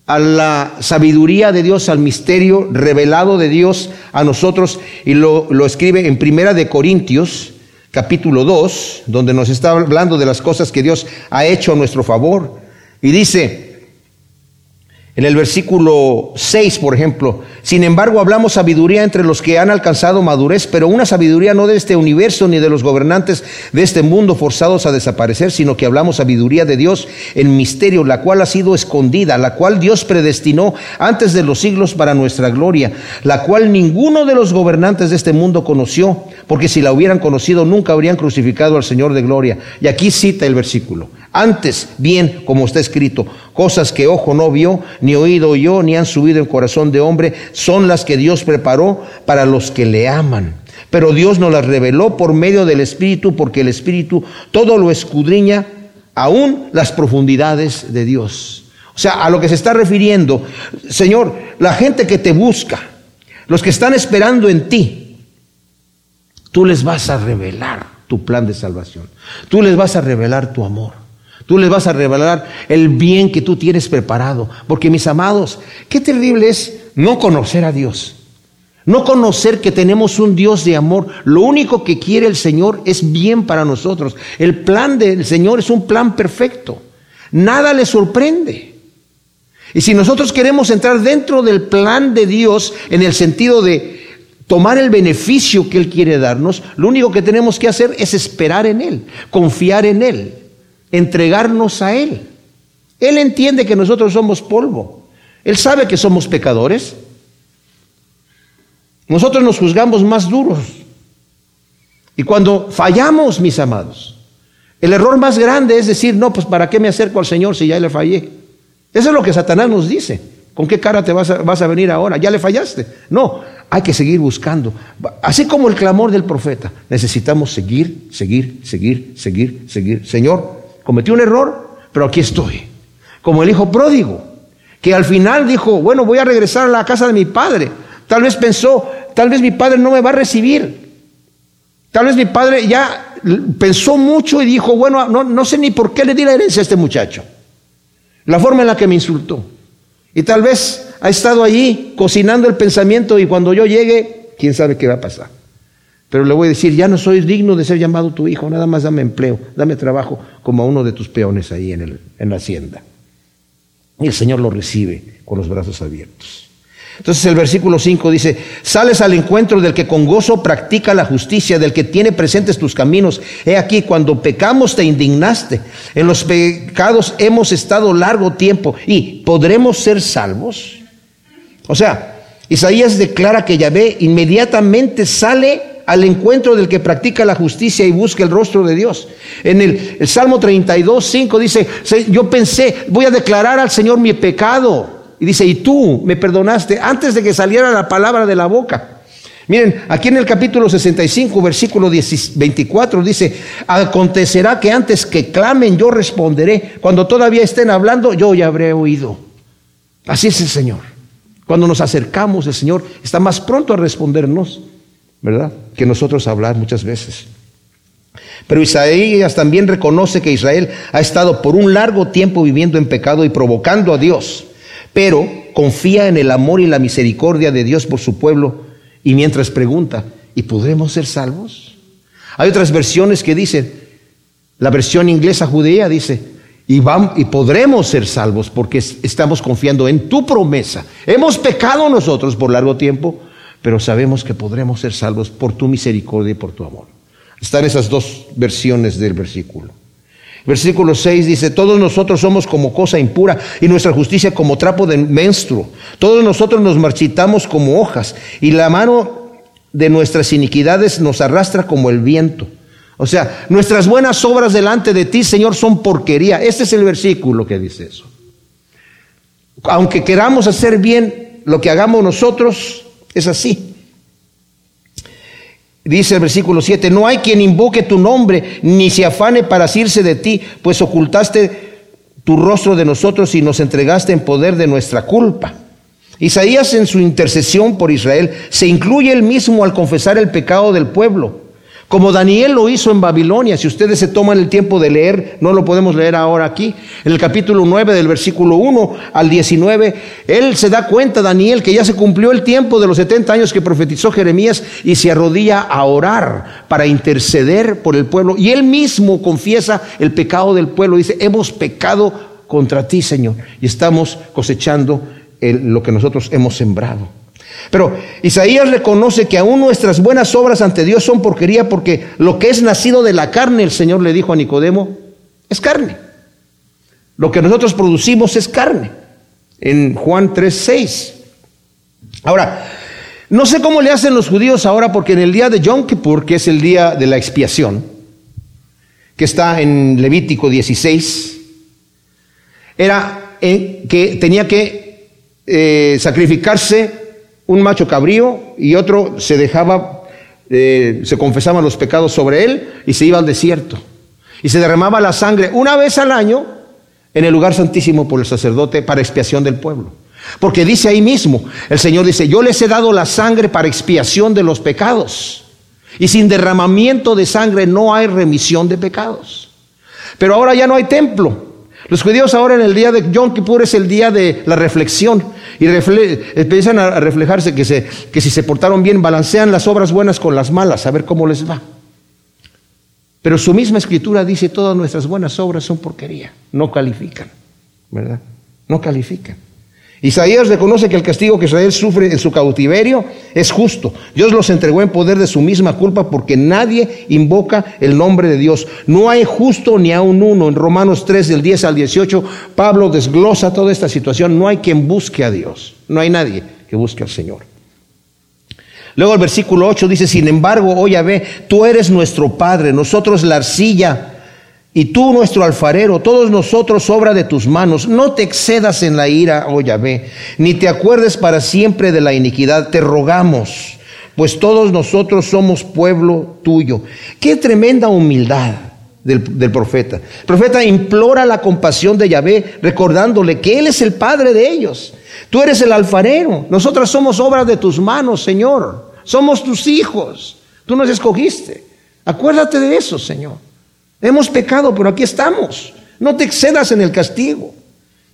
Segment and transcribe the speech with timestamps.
[0.06, 5.66] a la sabiduría de Dios, al misterio revelado de Dios a nosotros y lo, lo
[5.66, 7.54] escribe en Primera de Corintios,
[7.90, 12.04] capítulo 2, donde nos está hablando de las cosas que Dios ha hecho a nuestro
[12.04, 12.60] favor.
[13.02, 13.65] Y dice,
[15.16, 20.20] en el versículo 6, por ejemplo, sin embargo hablamos sabiduría entre los que han alcanzado
[20.20, 23.42] madurez, pero una sabiduría no de este universo ni de los gobernantes
[23.73, 28.20] de este mundo forzados a desaparecer, sino que hablamos sabiduría de Dios en misterio, la
[28.20, 32.92] cual ha sido escondida, la cual Dios predestinó antes de los siglos para nuestra gloria,
[33.25, 37.64] la cual ninguno de los gobernantes de este mundo conoció, porque si la hubieran conocido
[37.64, 39.58] nunca habrían crucificado al Señor de gloria.
[39.80, 41.08] Y aquí cita el versículo.
[41.32, 46.04] Antes, bien, como está escrito, cosas que ojo no vio, ni oído oyó, ni han
[46.04, 50.56] subido en corazón de hombre, son las que Dios preparó para los que le aman.
[50.90, 55.64] Pero Dios nos las reveló por medio del Espíritu, porque el Espíritu todo lo escudriña,
[56.16, 58.64] aún las profundidades de Dios.
[58.96, 60.44] O sea, a lo que se está refiriendo,
[60.88, 62.80] Señor, la gente que te busca,
[63.46, 65.18] los que están esperando en ti,
[66.50, 69.08] tú les vas a revelar tu plan de salvación.
[69.48, 71.05] Tú les vas a revelar tu amor.
[71.46, 74.50] Tú les vas a revelar el bien que tú tienes preparado.
[74.66, 78.16] Porque mis amados, qué terrible es no conocer a Dios.
[78.84, 81.06] No conocer que tenemos un Dios de amor.
[81.24, 84.16] Lo único que quiere el Señor es bien para nosotros.
[84.38, 86.82] El plan del Señor es un plan perfecto.
[87.30, 88.74] Nada le sorprende.
[89.72, 94.04] Y si nosotros queremos entrar dentro del plan de Dios en el sentido de
[94.46, 98.66] tomar el beneficio que Él quiere darnos, lo único que tenemos que hacer es esperar
[98.66, 100.45] en Él, confiar en Él
[100.90, 102.22] entregarnos a Él.
[103.00, 105.02] Él entiende que nosotros somos polvo.
[105.44, 106.96] Él sabe que somos pecadores.
[109.08, 110.58] Nosotros nos juzgamos más duros.
[112.16, 114.16] Y cuando fallamos, mis amados,
[114.80, 117.66] el error más grande es decir, no, pues ¿para qué me acerco al Señor si
[117.66, 118.28] ya le fallé?
[118.92, 120.20] Eso es lo que Satanás nos dice.
[120.54, 122.16] ¿Con qué cara te vas a, vas a venir ahora?
[122.16, 122.86] ¿Ya le fallaste?
[123.10, 124.72] No, hay que seguir buscando.
[125.22, 130.06] Así como el clamor del profeta, necesitamos seguir, seguir, seguir, seguir, seguir.
[130.06, 132.62] Señor, Cometí un error, pero aquí estoy.
[133.20, 134.25] Como el hijo pródigo,
[134.80, 137.68] que al final dijo, bueno, voy a regresar a la casa de mi padre.
[138.06, 140.86] Tal vez pensó, tal vez mi padre no me va a recibir.
[141.90, 143.16] Tal vez mi padre ya
[143.58, 146.60] pensó mucho y dijo, bueno, no, no sé ni por qué le di la herencia
[146.60, 147.25] a este muchacho.
[148.26, 149.44] La forma en la que me insultó.
[150.14, 154.76] Y tal vez ha estado allí cocinando el pensamiento y cuando yo llegue, quién sabe
[154.76, 155.30] qué va a pasar.
[156.08, 158.66] Pero le voy a decir, ya no soy digno de ser llamado tu hijo, nada
[158.66, 162.30] más dame empleo, dame trabajo como a uno de tus peones ahí en, el, en
[162.30, 162.82] la hacienda.
[163.99, 166.47] Y el Señor lo recibe con los brazos abiertos.
[166.99, 171.58] Entonces el versículo 5 dice, sales al encuentro del que con gozo practica la justicia,
[171.58, 173.21] del que tiene presentes tus caminos.
[173.45, 175.60] He aquí, cuando pecamos te indignaste.
[175.95, 180.78] En los pecados hemos estado largo tiempo y ¿podremos ser salvos?
[181.66, 187.86] O sea, Isaías declara que Yahvé inmediatamente sale al encuentro del que practica la justicia
[187.86, 189.08] y busca el rostro de Dios.
[189.44, 191.66] En el, Salmo 32, 5 dice,
[192.10, 194.96] yo pensé, voy a declarar al Señor mi pecado.
[195.18, 198.96] Y dice, y tú me perdonaste antes de que saliera la palabra de la boca.
[199.49, 203.36] Miren, aquí en el capítulo 65, versículo 24 dice,
[203.68, 209.16] acontecerá que antes que clamen yo responderé, cuando todavía estén hablando yo ya habré oído.
[210.04, 210.80] Así es el Señor.
[211.46, 214.60] Cuando nos acercamos, el Señor está más pronto a respondernos.
[215.22, 215.52] ¿Verdad?
[215.76, 217.26] Que nosotros hablar muchas veces.
[218.46, 223.24] Pero Isaías también reconoce que Israel ha estado por un largo tiempo viviendo en pecado
[223.24, 224.44] y provocando a Dios,
[224.92, 228.66] pero confía en el amor y la misericordia de Dios por su pueblo
[229.02, 231.76] y mientras pregunta, ¿y podremos ser salvos?
[232.36, 233.72] Hay otras versiones que dicen,
[234.58, 236.20] la versión inglesa judía dice,
[236.66, 240.84] y, vamos, y podremos ser salvos porque estamos confiando en tu promesa.
[241.06, 243.20] Hemos pecado nosotros por largo tiempo,
[243.66, 246.84] pero sabemos que podremos ser salvos por tu misericordia y por tu amor.
[247.40, 249.72] Están esas dos versiones del versículo.
[250.46, 254.96] Versículo 6 dice, todos nosotros somos como cosa impura y nuestra justicia como trapo de
[254.96, 255.68] menstruo.
[255.98, 259.32] Todos nosotros nos marchitamos como hojas y la mano
[259.72, 262.46] de nuestras iniquidades nos arrastra como el viento.
[262.98, 266.40] O sea, nuestras buenas obras delante de ti, Señor, son porquería.
[266.40, 268.04] Este es el versículo que dice eso.
[269.64, 272.85] Aunque queramos hacer bien lo que hagamos nosotros,
[273.16, 273.74] es así.
[275.82, 280.02] Dice el versículo 7, no hay quien invoque tu nombre, ni se afane para asirse
[280.02, 281.66] de ti, pues ocultaste
[282.24, 285.54] tu rostro de nosotros y nos entregaste en poder de nuestra culpa.
[286.18, 290.88] Isaías en su intercesión por Israel se incluye él mismo al confesar el pecado del
[290.88, 291.46] pueblo.
[291.88, 295.52] Como Daniel lo hizo en Babilonia, si ustedes se toman el tiempo de leer, no
[295.52, 299.94] lo podemos leer ahora aquí, en el capítulo 9 del versículo 1 al 19,
[300.26, 303.52] él se da cuenta, Daniel, que ya se cumplió el tiempo de los 70 años
[303.52, 308.34] que profetizó Jeremías y se arrodilla a orar para interceder por el pueblo.
[308.36, 312.12] Y él mismo confiesa el pecado del pueblo, dice, hemos pecado
[312.49, 315.02] contra ti, Señor, y estamos cosechando
[315.40, 317.25] lo que nosotros hemos sembrado.
[317.70, 322.50] Pero Isaías reconoce que aún nuestras buenas obras ante Dios son porquería porque lo que
[322.50, 324.96] es nacido de la carne, el Señor le dijo a Nicodemo,
[325.48, 325.96] es carne.
[327.16, 328.90] Lo que nosotros producimos es carne.
[329.60, 331.14] En Juan 3:6.
[332.22, 332.66] Ahora,
[333.30, 336.24] no sé cómo le hacen los judíos ahora porque en el día de Yom Kippur,
[336.24, 337.84] que es el día de la expiación,
[339.16, 341.36] que está en Levítico 16,
[342.78, 345.08] era que tenía que
[345.46, 347.05] eh, sacrificarse
[347.47, 350.02] un macho cabrío y otro se dejaba,
[350.50, 353.78] eh, se confesaban los pecados sobre él y se iba al desierto.
[354.43, 356.45] Y se derramaba la sangre una vez al año
[357.15, 359.93] en el lugar santísimo por el sacerdote para expiación del pueblo.
[360.41, 364.35] Porque dice ahí mismo, el Señor dice, yo les he dado la sangre para expiación
[364.35, 365.45] de los pecados.
[365.99, 369.50] Y sin derramamiento de sangre no hay remisión de pecados.
[370.19, 371.46] Pero ahora ya no hay templo.
[371.88, 375.22] Los judíos ahora en el día de Yom Kippur es el día de la reflexión
[375.60, 380.50] y empiezan a reflejarse que, si se portaron bien, balancean las obras buenas con las
[380.50, 381.60] malas, a ver cómo les va.
[383.22, 387.28] Pero su misma escritura dice todas nuestras buenas obras son porquería, no califican,
[387.90, 388.20] ¿verdad?
[388.68, 389.36] No califican.
[390.06, 393.92] Isaías reconoce que el castigo que Israel sufre en su cautiverio es justo.
[394.14, 398.38] Dios los entregó en poder de su misma culpa porque nadie invoca el nombre de
[398.38, 398.69] Dios.
[398.86, 400.47] No hay justo ni a un uno.
[400.47, 402.23] En Romanos 3 del 10 al 18,
[402.54, 404.38] Pablo desglosa toda esta situación.
[404.38, 405.75] No hay quien busque a Dios.
[405.88, 407.38] No hay nadie que busque al Señor.
[408.95, 413.36] Luego el versículo 8 dice, sin embargo, oye, ve, tú eres nuestro Padre, nosotros la
[413.36, 414.15] arcilla
[414.78, 419.08] y tú, nuestro alfarero, todos nosotros obra de tus manos, no te excedas en la
[419.08, 423.78] ira, oh Yahvé, ni te acuerdes para siempre de la iniquidad, te rogamos,
[424.17, 426.82] pues todos nosotros somos pueblo tuyo.
[427.19, 428.52] Qué tremenda humildad
[429.02, 429.97] del, profeta.
[429.97, 434.93] El profeta implora la compasión de Yahvé, recordándole que Él es el Padre de ellos.
[435.30, 438.93] Tú eres el alfarero, nosotros somos obra de tus manos, Señor.
[439.04, 440.36] Somos tus hijos,
[440.67, 441.65] tú nos escogiste.
[442.04, 443.46] Acuérdate de eso, Señor.
[444.00, 445.73] Hemos pecado, pero aquí estamos.
[445.99, 447.54] No te excedas en el castigo.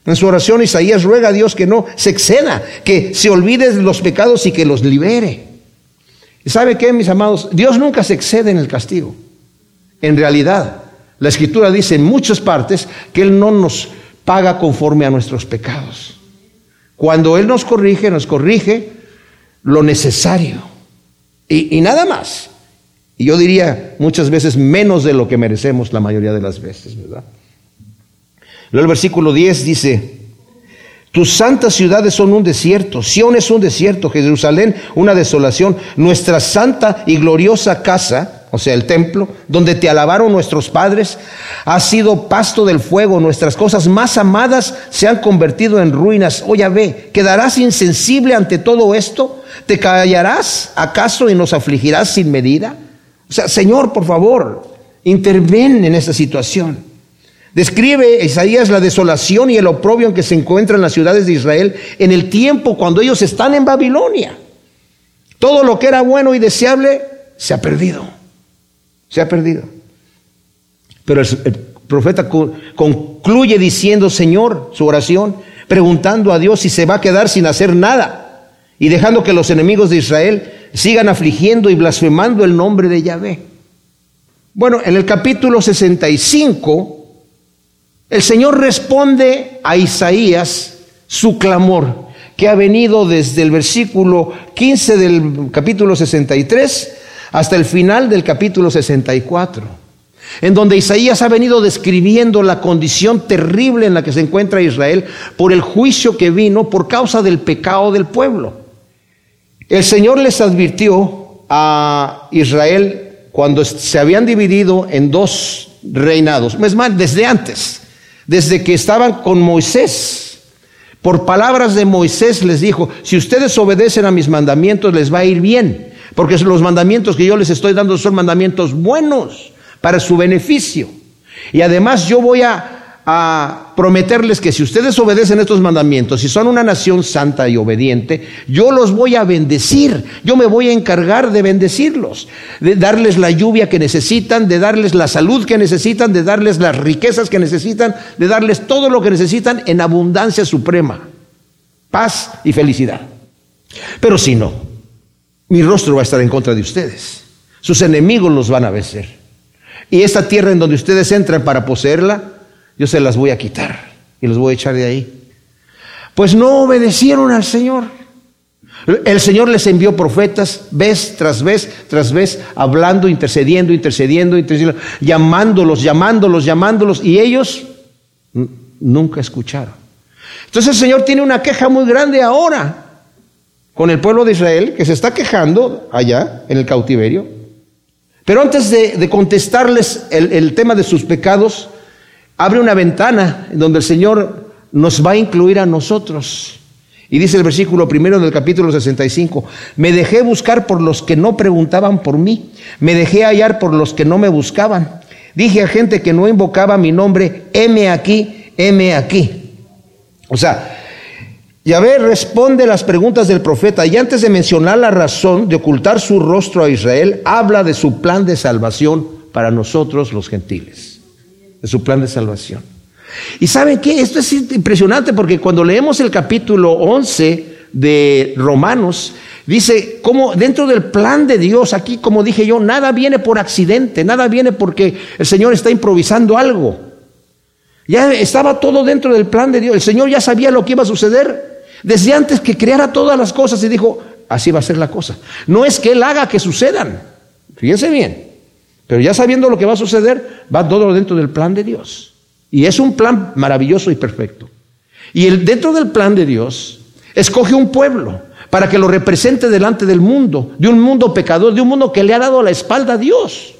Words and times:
En 0.05 0.17
su 0.17 0.27
oración 0.27 0.63
Isaías 0.63 1.05
ruega 1.05 1.29
a 1.29 1.33
Dios 1.33 1.55
que 1.55 1.67
no 1.67 1.87
se 1.97 2.11
exceda, 2.11 2.63
que 2.85 3.15
se 3.15 3.31
olvide 3.31 3.73
de 3.73 3.83
los 3.83 4.01
pecados 4.01 4.47
y 4.47 4.53
que 4.53 4.65
los 4.65 4.83
libere. 4.83 5.45
¿Y 6.45 6.51
sabe 6.51 6.77
qué, 6.77 6.93
mis 6.93 7.09
amados? 7.09 7.49
Dios 7.53 7.79
nunca 7.79 8.03
se 8.03 8.15
excede 8.15 8.51
en 8.51 8.59
el 8.59 8.67
castigo. 8.67 9.15
En 10.01 10.17
realidad, 10.17 10.83
la 11.21 11.29
escritura 11.29 11.71
dice 11.71 11.95
en 11.95 12.05
muchas 12.05 12.41
partes 12.41 12.89
que 13.13 13.23
Él 13.23 13.39
no 13.39 13.53
nos 13.53 13.91
paga 14.25 14.59
conforme 14.59 15.07
a 15.07 15.11
nuestros 15.11 15.47
pecados. 15.47 16.19
Cuando 16.97 17.39
Él 17.39 17.47
nos 17.47 17.65
corrige, 17.65 18.11
nos 18.11 18.27
corrige 18.27 18.91
lo 19.63 19.85
necesario. 19.85 20.63
Y, 21.49 21.77
y 21.77 21.81
nada 21.81 22.05
más. 22.05 22.51
Y 23.23 23.27
yo 23.27 23.37
diría 23.37 23.95
muchas 24.01 24.31
veces 24.31 24.57
menos 24.57 25.05
de 25.05 25.13
lo 25.13 25.29
que 25.29 25.37
merecemos 25.37 25.93
la 25.93 26.01
mayoría 26.01 26.33
de 26.33 26.41
las 26.41 26.61
veces, 26.61 27.01
¿verdad? 27.01 27.23
Luego 28.73 28.83
el 28.83 28.89
versículo 28.89 29.33
10 29.33 29.65
dice, 29.65 30.19
tus 31.13 31.33
santas 31.33 31.73
ciudades 31.73 32.15
son 32.15 32.33
un 32.33 32.43
desierto, 32.43 33.01
Sión 33.01 33.37
es 33.37 33.49
un 33.53 33.61
desierto, 33.61 34.11
Jerusalén 34.11 34.75
una 34.97 35.15
desolación, 35.15 35.77
nuestra 35.95 36.41
santa 36.41 37.05
y 37.07 37.17
gloriosa 37.17 37.81
casa, 37.85 38.47
o 38.51 38.59
sea, 38.59 38.75
el 38.75 38.87
templo, 38.87 39.29
donde 39.47 39.77
te 39.77 39.89
alabaron 39.89 40.33
nuestros 40.33 40.69
padres, 40.69 41.17
ha 41.65 41.79
sido 41.79 42.27
pasto 42.27 42.65
del 42.65 42.81
fuego, 42.81 43.21
nuestras 43.21 43.55
cosas 43.55 43.87
más 43.87 44.19
amadas 44.19 44.75
se 44.91 45.07
han 45.07 45.19
convertido 45.19 45.81
en 45.81 45.93
ruinas. 45.93 46.43
Oye, 46.45 46.69
ve, 46.71 47.11
¿quedarás 47.15 47.57
insensible 47.57 48.35
ante 48.35 48.59
todo 48.59 48.97
esto? 48.97 49.45
¿Te 49.67 49.79
callarás 49.79 50.73
acaso 50.75 51.31
y 51.31 51.37
nos 51.37 51.53
afligirás 51.53 52.15
sin 52.15 52.29
medida? 52.29 52.75
O 53.33 53.35
sea, 53.35 53.49
Señor, 53.49 53.95
por 53.95 54.05
favor, 54.05 54.63
interven 55.05 55.87
en 55.87 55.95
esta 55.95 56.13
situación. 56.13 56.77
Describe 57.55 58.23
Isaías 58.23 58.69
la 58.69 58.79
desolación 58.79 59.49
y 59.49 59.57
el 59.57 59.67
oprobio 59.67 60.07
en 60.07 60.13
que 60.13 60.23
se 60.23 60.35
encuentran 60.35 60.83
las 60.83 60.93
ciudades 60.93 61.25
de 61.25 61.33
Israel 61.33 61.75
en 61.99 62.13
el 62.13 62.29
tiempo 62.29 62.77
cuando 62.77 63.01
ellos 63.01 63.23
están 63.23 63.55
en 63.55 63.65
Babilonia. 63.65 64.37
Todo 65.39 65.65
lo 65.65 65.79
que 65.79 65.87
era 65.87 66.03
bueno 66.03 66.35
y 66.35 66.39
deseable 66.39 67.01
se 67.39 67.55
ha 67.55 67.63
perdido. 67.63 68.05
Se 69.09 69.23
ha 69.23 69.29
perdido. 69.31 69.63
Pero 71.07 71.23
el, 71.23 71.57
profeta 71.87 72.29
concluye 72.29 73.59
diciendo, 73.59 74.11
Señor, 74.11 74.73
su 74.75 74.87
oración, 74.87 75.37
preguntando 75.69 76.35
a 76.35 76.39
Dios 76.39 76.61
si 76.61 76.69
se 76.69 76.85
va 76.85 76.97
a 76.97 77.01
quedar 77.01 77.31
sin 77.31 77.47
hacer 77.47 77.75
nada 77.75 78.51
y 78.79 78.91
dejando 78.91 79.25
que 79.25 79.33
los 79.33 79.49
enemigos 79.49 79.89
de 79.89 79.97
Israel 79.97 80.62
sigan 80.75 81.09
afligiendo 81.09 81.71
y 81.71 81.75
blasfemando 81.75 82.45
el 82.45 82.57
nombre 82.57 82.89
de 82.89 83.03
Yahvé. 83.03 83.39
Bueno, 84.55 84.81
en 84.85 84.97
el 84.97 85.05
capítulo 85.05 85.61
65, 85.61 87.07
el 88.11 88.23
Señor 88.23 88.61
responde 88.61 89.61
a 89.63 89.77
Isaías 89.77 90.75
su 91.07 91.39
clamor, 91.39 92.09
que 92.37 92.49
ha 92.49 92.55
venido 92.55 93.07
desde 93.07 93.43
el 93.43 93.51
versículo 93.51 94.33
15 94.55 94.97
del 94.97 95.51
capítulo 95.51 95.97
63 95.97 96.93
hasta 97.33 97.57
el 97.57 97.65
final 97.65 98.11
del 98.11 98.25
capítulo 98.25 98.71
64, 98.71 99.65
en 100.43 100.55
donde 100.55 100.77
Isaías 100.77 101.23
ha 101.23 101.29
venido 101.29 101.61
describiendo 101.61 102.43
la 102.43 102.61
condición 102.61 103.27
terrible 103.27 103.87
en 103.87 103.95
la 103.95 104.05
que 104.05 104.13
se 104.13 104.21
encuentra 104.21 104.61
Israel 104.61 105.05
por 105.37 105.53
el 105.53 105.61
juicio 105.61 106.17
que 106.17 106.31
vino 106.31 106.69
por 106.69 106.89
causa 106.89 107.23
del 107.23 107.39
pecado 107.39 107.93
del 107.93 108.05
pueblo. 108.05 108.62
El 109.73 109.85
Señor 109.85 110.19
les 110.19 110.39
advirtió 110.43 111.45
a 111.49 112.29
Israel 112.31 113.21
cuando 113.33 113.65
se 113.65 113.99
habían 113.99 114.27
dividido 114.27 114.87
en 114.91 115.11
dos 115.11 115.71
reinados, 115.83 116.59
es 116.63 116.75
más, 116.75 116.95
desde 116.99 117.25
antes, 117.25 117.81
desde 118.27 118.63
que 118.63 118.75
estaban 118.75 119.23
con 119.23 119.41
Moisés. 119.41 120.41
Por 121.01 121.25
palabras 121.25 121.75
de 121.75 121.87
Moisés 121.87 122.45
les 122.45 122.61
dijo, 122.61 122.91
si 123.03 123.17
ustedes 123.17 123.57
obedecen 123.57 124.05
a 124.05 124.11
mis 124.11 124.29
mandamientos 124.29 124.93
les 124.93 125.11
va 125.11 125.21
a 125.21 125.25
ir 125.25 125.41
bien, 125.41 125.95
porque 126.15 126.37
los 126.37 126.61
mandamientos 126.61 127.17
que 127.17 127.25
yo 127.25 127.39
les 127.39 127.49
estoy 127.49 127.73
dando 127.73 127.97
son 127.97 128.15
mandamientos 128.15 128.75
buenos 128.75 129.55
para 129.81 130.01
su 130.01 130.19
beneficio. 130.19 130.87
Y 131.51 131.63
además 131.63 132.07
yo 132.07 132.21
voy 132.21 132.43
a 132.43 132.82
a 133.05 133.73
prometerles 133.75 134.41
que 134.41 134.53
si 134.53 134.63
ustedes 134.63 134.97
obedecen 134.99 135.41
estos 135.41 135.61
mandamientos, 135.61 136.21
si 136.21 136.29
son 136.29 136.47
una 136.47 136.63
nación 136.63 137.03
santa 137.03 137.49
y 137.49 137.57
obediente, 137.57 138.29
yo 138.47 138.71
los 138.71 138.93
voy 138.93 139.17
a 139.17 139.25
bendecir, 139.25 140.05
yo 140.23 140.37
me 140.37 140.47
voy 140.47 140.69
a 140.69 140.73
encargar 140.73 141.33
de 141.33 141.43
bendecirlos, 141.43 142.29
de 142.61 142.77
darles 142.77 143.19
la 143.19 143.31
lluvia 143.31 143.69
que 143.69 143.81
necesitan, 143.81 144.47
de 144.47 144.61
darles 144.61 144.95
la 144.95 145.09
salud 145.09 145.45
que 145.45 145.59
necesitan, 145.59 146.13
de 146.13 146.23
darles 146.23 146.59
las 146.59 146.77
riquezas 146.77 147.29
que 147.29 147.41
necesitan, 147.41 147.97
de 148.19 148.29
darles 148.29 148.69
todo 148.69 148.89
lo 148.89 149.03
que 149.03 149.11
necesitan 149.11 149.65
en 149.67 149.81
abundancia 149.81 150.45
suprema, 150.45 151.01
paz 151.91 152.31
y 152.45 152.53
felicidad. 152.53 153.01
Pero 154.01 154.17
si 154.17 154.37
no, 154.37 154.53
mi 155.49 155.63
rostro 155.63 155.97
va 155.97 156.03
a 156.03 156.05
estar 156.05 156.21
en 156.21 156.29
contra 156.29 156.55
de 156.55 156.61
ustedes, 156.61 157.25
sus 157.61 157.83
enemigos 157.83 158.31
los 158.31 158.49
van 158.49 158.65
a 158.65 158.71
vencer. 158.71 159.23
Y 159.91 160.03
esta 160.03 160.29
tierra 160.29 160.53
en 160.53 160.61
donde 160.61 160.77
ustedes 160.77 161.11
entran 161.11 161.43
para 161.43 161.67
poseerla, 161.67 162.33
yo 162.79 162.87
se 162.87 163.01
las 163.01 163.17
voy 163.17 163.31
a 163.31 163.39
quitar 163.39 163.93
y 164.21 164.27
los 164.27 164.39
voy 164.39 164.53
a 164.53 164.55
echar 164.55 164.75
de 164.75 164.85
ahí. 164.85 165.23
Pues 166.15 166.35
no 166.35 166.63
obedecieron 166.63 167.31
al 167.31 167.45
Señor. 167.45 167.85
El 169.05 169.21
Señor 169.21 169.49
les 169.49 169.67
envió 169.67 169.95
profetas 169.97 170.67
vez 170.71 171.15
tras 171.17 171.43
vez 171.43 171.87
tras 171.89 172.13
vez, 172.13 172.41
hablando, 172.55 173.09
intercediendo, 173.09 173.73
intercediendo, 173.73 174.37
intercediendo, 174.37 174.81
llamándolos, 175.01 175.83
llamándolos, 175.83 176.45
llamándolos, 176.45 177.05
y 177.05 177.19
ellos 177.21 177.65
nunca 178.81 179.21
escucharon. 179.21 179.75
Entonces 180.47 180.75
el 180.75 180.81
Señor 180.81 181.03
tiene 181.03 181.23
una 181.23 181.43
queja 181.43 181.69
muy 181.69 181.87
grande 181.87 182.23
ahora 182.23 182.87
con 183.75 183.91
el 183.91 184.01
pueblo 184.01 184.25
de 184.25 184.33
Israel, 184.33 184.75
que 184.77 184.85
se 184.85 184.93
está 184.93 185.15
quejando 185.15 185.89
allá 185.93 186.43
en 186.49 186.59
el 186.59 186.67
cautiverio. 186.67 187.27
Pero 188.25 188.43
antes 188.43 188.71
de, 188.71 189.09
contestarles 189.09 190.07
el 190.11 190.55
tema 190.55 190.75
de 190.75 190.83
sus 190.83 191.05
pecados, 191.05 191.69
abre 192.45 192.59
una 192.59 192.75
ventana 192.75 193.47
donde 193.53 193.79
el 193.79 193.85
Señor 193.85 194.51
nos 194.73 195.05
va 195.05 195.13
a 195.13 195.17
incluir 195.17 195.61
a 195.61 195.67
nosotros. 195.67 196.59
Y 197.09 197.21
dice 197.21 197.37
el 197.37 197.45
versículo 197.45 197.87
primero 197.87 198.19
del 198.19 198.33
capítulo 198.33 198.73
65, 198.73 199.45
me 199.77 199.93
dejé 199.93 200.23
buscar 200.23 200.67
por 200.67 200.81
los 200.81 201.03
que 201.03 201.15
no 201.15 201.37
preguntaban 201.37 202.03
por 202.03 202.19
mí, 202.19 202.51
me 202.81 202.97
dejé 202.97 203.25
hallar 203.25 203.61
por 203.61 203.73
los 203.73 203.95
que 203.95 204.05
no 204.05 204.19
me 204.19 204.29
buscaban. 204.29 205.01
Dije 205.37 205.63
a 205.63 205.69
gente 205.69 206.03
que 206.03 206.13
no 206.13 206.27
invocaba 206.27 206.77
mi 206.79 206.91
nombre, 206.91 207.45
heme 207.53 207.91
aquí, 207.91 208.47
heme 208.57 208.97
aquí. 208.97 209.53
O 210.29 210.37
sea, 210.37 210.79
Yahvé 211.65 211.99
responde 211.99 212.67
las 212.67 212.83
preguntas 212.83 213.29
del 213.29 213.41
profeta 213.41 213.87
y 213.87 213.97
antes 213.97 214.21
de 214.21 214.31
mencionar 214.31 214.79
la 214.79 214.91
razón 214.91 215.49
de 215.49 215.57
ocultar 215.57 216.01
su 216.01 216.19
rostro 216.19 216.65
a 216.65 216.71
Israel, 216.71 217.21
habla 217.25 217.63
de 217.63 217.75
su 217.75 218.01
plan 218.01 218.27
de 218.27 218.37
salvación 218.37 219.07
para 219.33 219.53
nosotros 219.53 220.13
los 220.13 220.29
gentiles 220.29 220.92
de 221.63 221.69
su 221.69 221.83
plan 221.83 222.01
de 222.01 222.09
salvación. 222.09 222.63
Y 223.39 223.47
saben 223.47 223.79
qué, 223.79 224.01
esto 224.01 224.19
es 224.19 224.33
impresionante 224.33 225.13
porque 225.13 225.39
cuando 225.39 225.65
leemos 225.65 226.01
el 226.01 226.11
capítulo 226.11 226.73
11 226.73 227.53
de 227.73 228.35
Romanos, 228.37 229.15
dice 229.47 230.01
cómo 230.03 230.35
dentro 230.35 230.67
del 230.67 230.85
plan 230.85 231.27
de 231.27 231.39
Dios, 231.39 231.73
aquí 231.73 231.99
como 231.99 232.25
dije 232.25 232.45
yo, 232.45 232.59
nada 232.59 232.91
viene 232.93 233.19
por 233.19 233.39
accidente, 233.39 234.05
nada 234.05 234.29
viene 234.29 234.53
porque 234.53 234.97
el 235.19 235.27
Señor 235.27 235.53
está 235.53 235.71
improvisando 235.71 236.37
algo. 236.37 236.79
Ya 237.87 238.13
estaba 238.13 238.61
todo 238.61 238.85
dentro 238.85 239.13
del 239.13 239.27
plan 239.27 239.53
de 239.53 239.61
Dios, 239.61 239.75
el 239.75 239.83
Señor 239.83 240.09
ya 240.09 240.21
sabía 240.21 240.51
lo 240.51 240.65
que 240.65 240.73
iba 240.73 240.83
a 240.83 240.87
suceder 240.87 241.65
desde 241.83 242.13
antes 242.13 242.41
que 242.41 242.57
creara 242.57 242.93
todas 242.93 243.19
las 243.19 243.33
cosas 243.33 243.63
y 243.63 243.69
dijo, 243.69 244.03
así 244.29 244.51
va 244.51 244.61
a 244.61 244.63
ser 244.63 244.79
la 244.79 244.91
cosa. 244.91 245.17
No 245.47 245.65
es 245.65 245.79
que 245.79 245.93
Él 245.93 246.03
haga 246.03 246.29
que 246.29 246.39
sucedan, 246.39 247.01
fíjense 247.57 247.91
bien, 247.91 248.32
pero 248.93 249.01
ya 249.01 249.15
sabiendo 249.15 249.49
lo 249.49 249.57
que 249.57 249.65
va 249.65 249.73
a 249.73 249.77
suceder, 249.77 250.45
va 250.55 250.69
todo 250.69 250.93
dentro 250.93 251.17
del 251.17 251.31
plan 251.31 251.55
de 251.55 251.65
Dios. 251.65 252.13
Y 252.51 252.67
es 252.67 252.79
un 252.79 252.93
plan 252.93 253.33
maravilloso 253.37 253.91
y 253.91 253.95
perfecto. 253.95 254.51
Y 255.15 255.25
el, 255.25 255.47
dentro 255.47 255.73
del 255.73 255.89
plan 255.93 256.15
de 256.15 256.27
Dios, 256.27 256.81
escoge 257.15 257.55
un 257.55 257.73
pueblo 257.73 258.21
para 258.51 258.69
que 258.69 258.77
lo 258.77 258.89
represente 258.89 259.49
delante 259.49 259.87
del 259.87 259.99
mundo, 259.99 260.55
de 260.59 260.69
un 260.69 260.79
mundo 260.79 261.15
pecador, 261.15 261.55
de 261.55 261.63
un 261.63 261.69
mundo 261.69 261.91
que 261.91 262.05
le 262.05 262.13
ha 262.13 262.19
dado 262.19 262.43
la 262.43 262.51
espalda 262.51 262.93
a 262.93 262.99
Dios, 262.99 263.55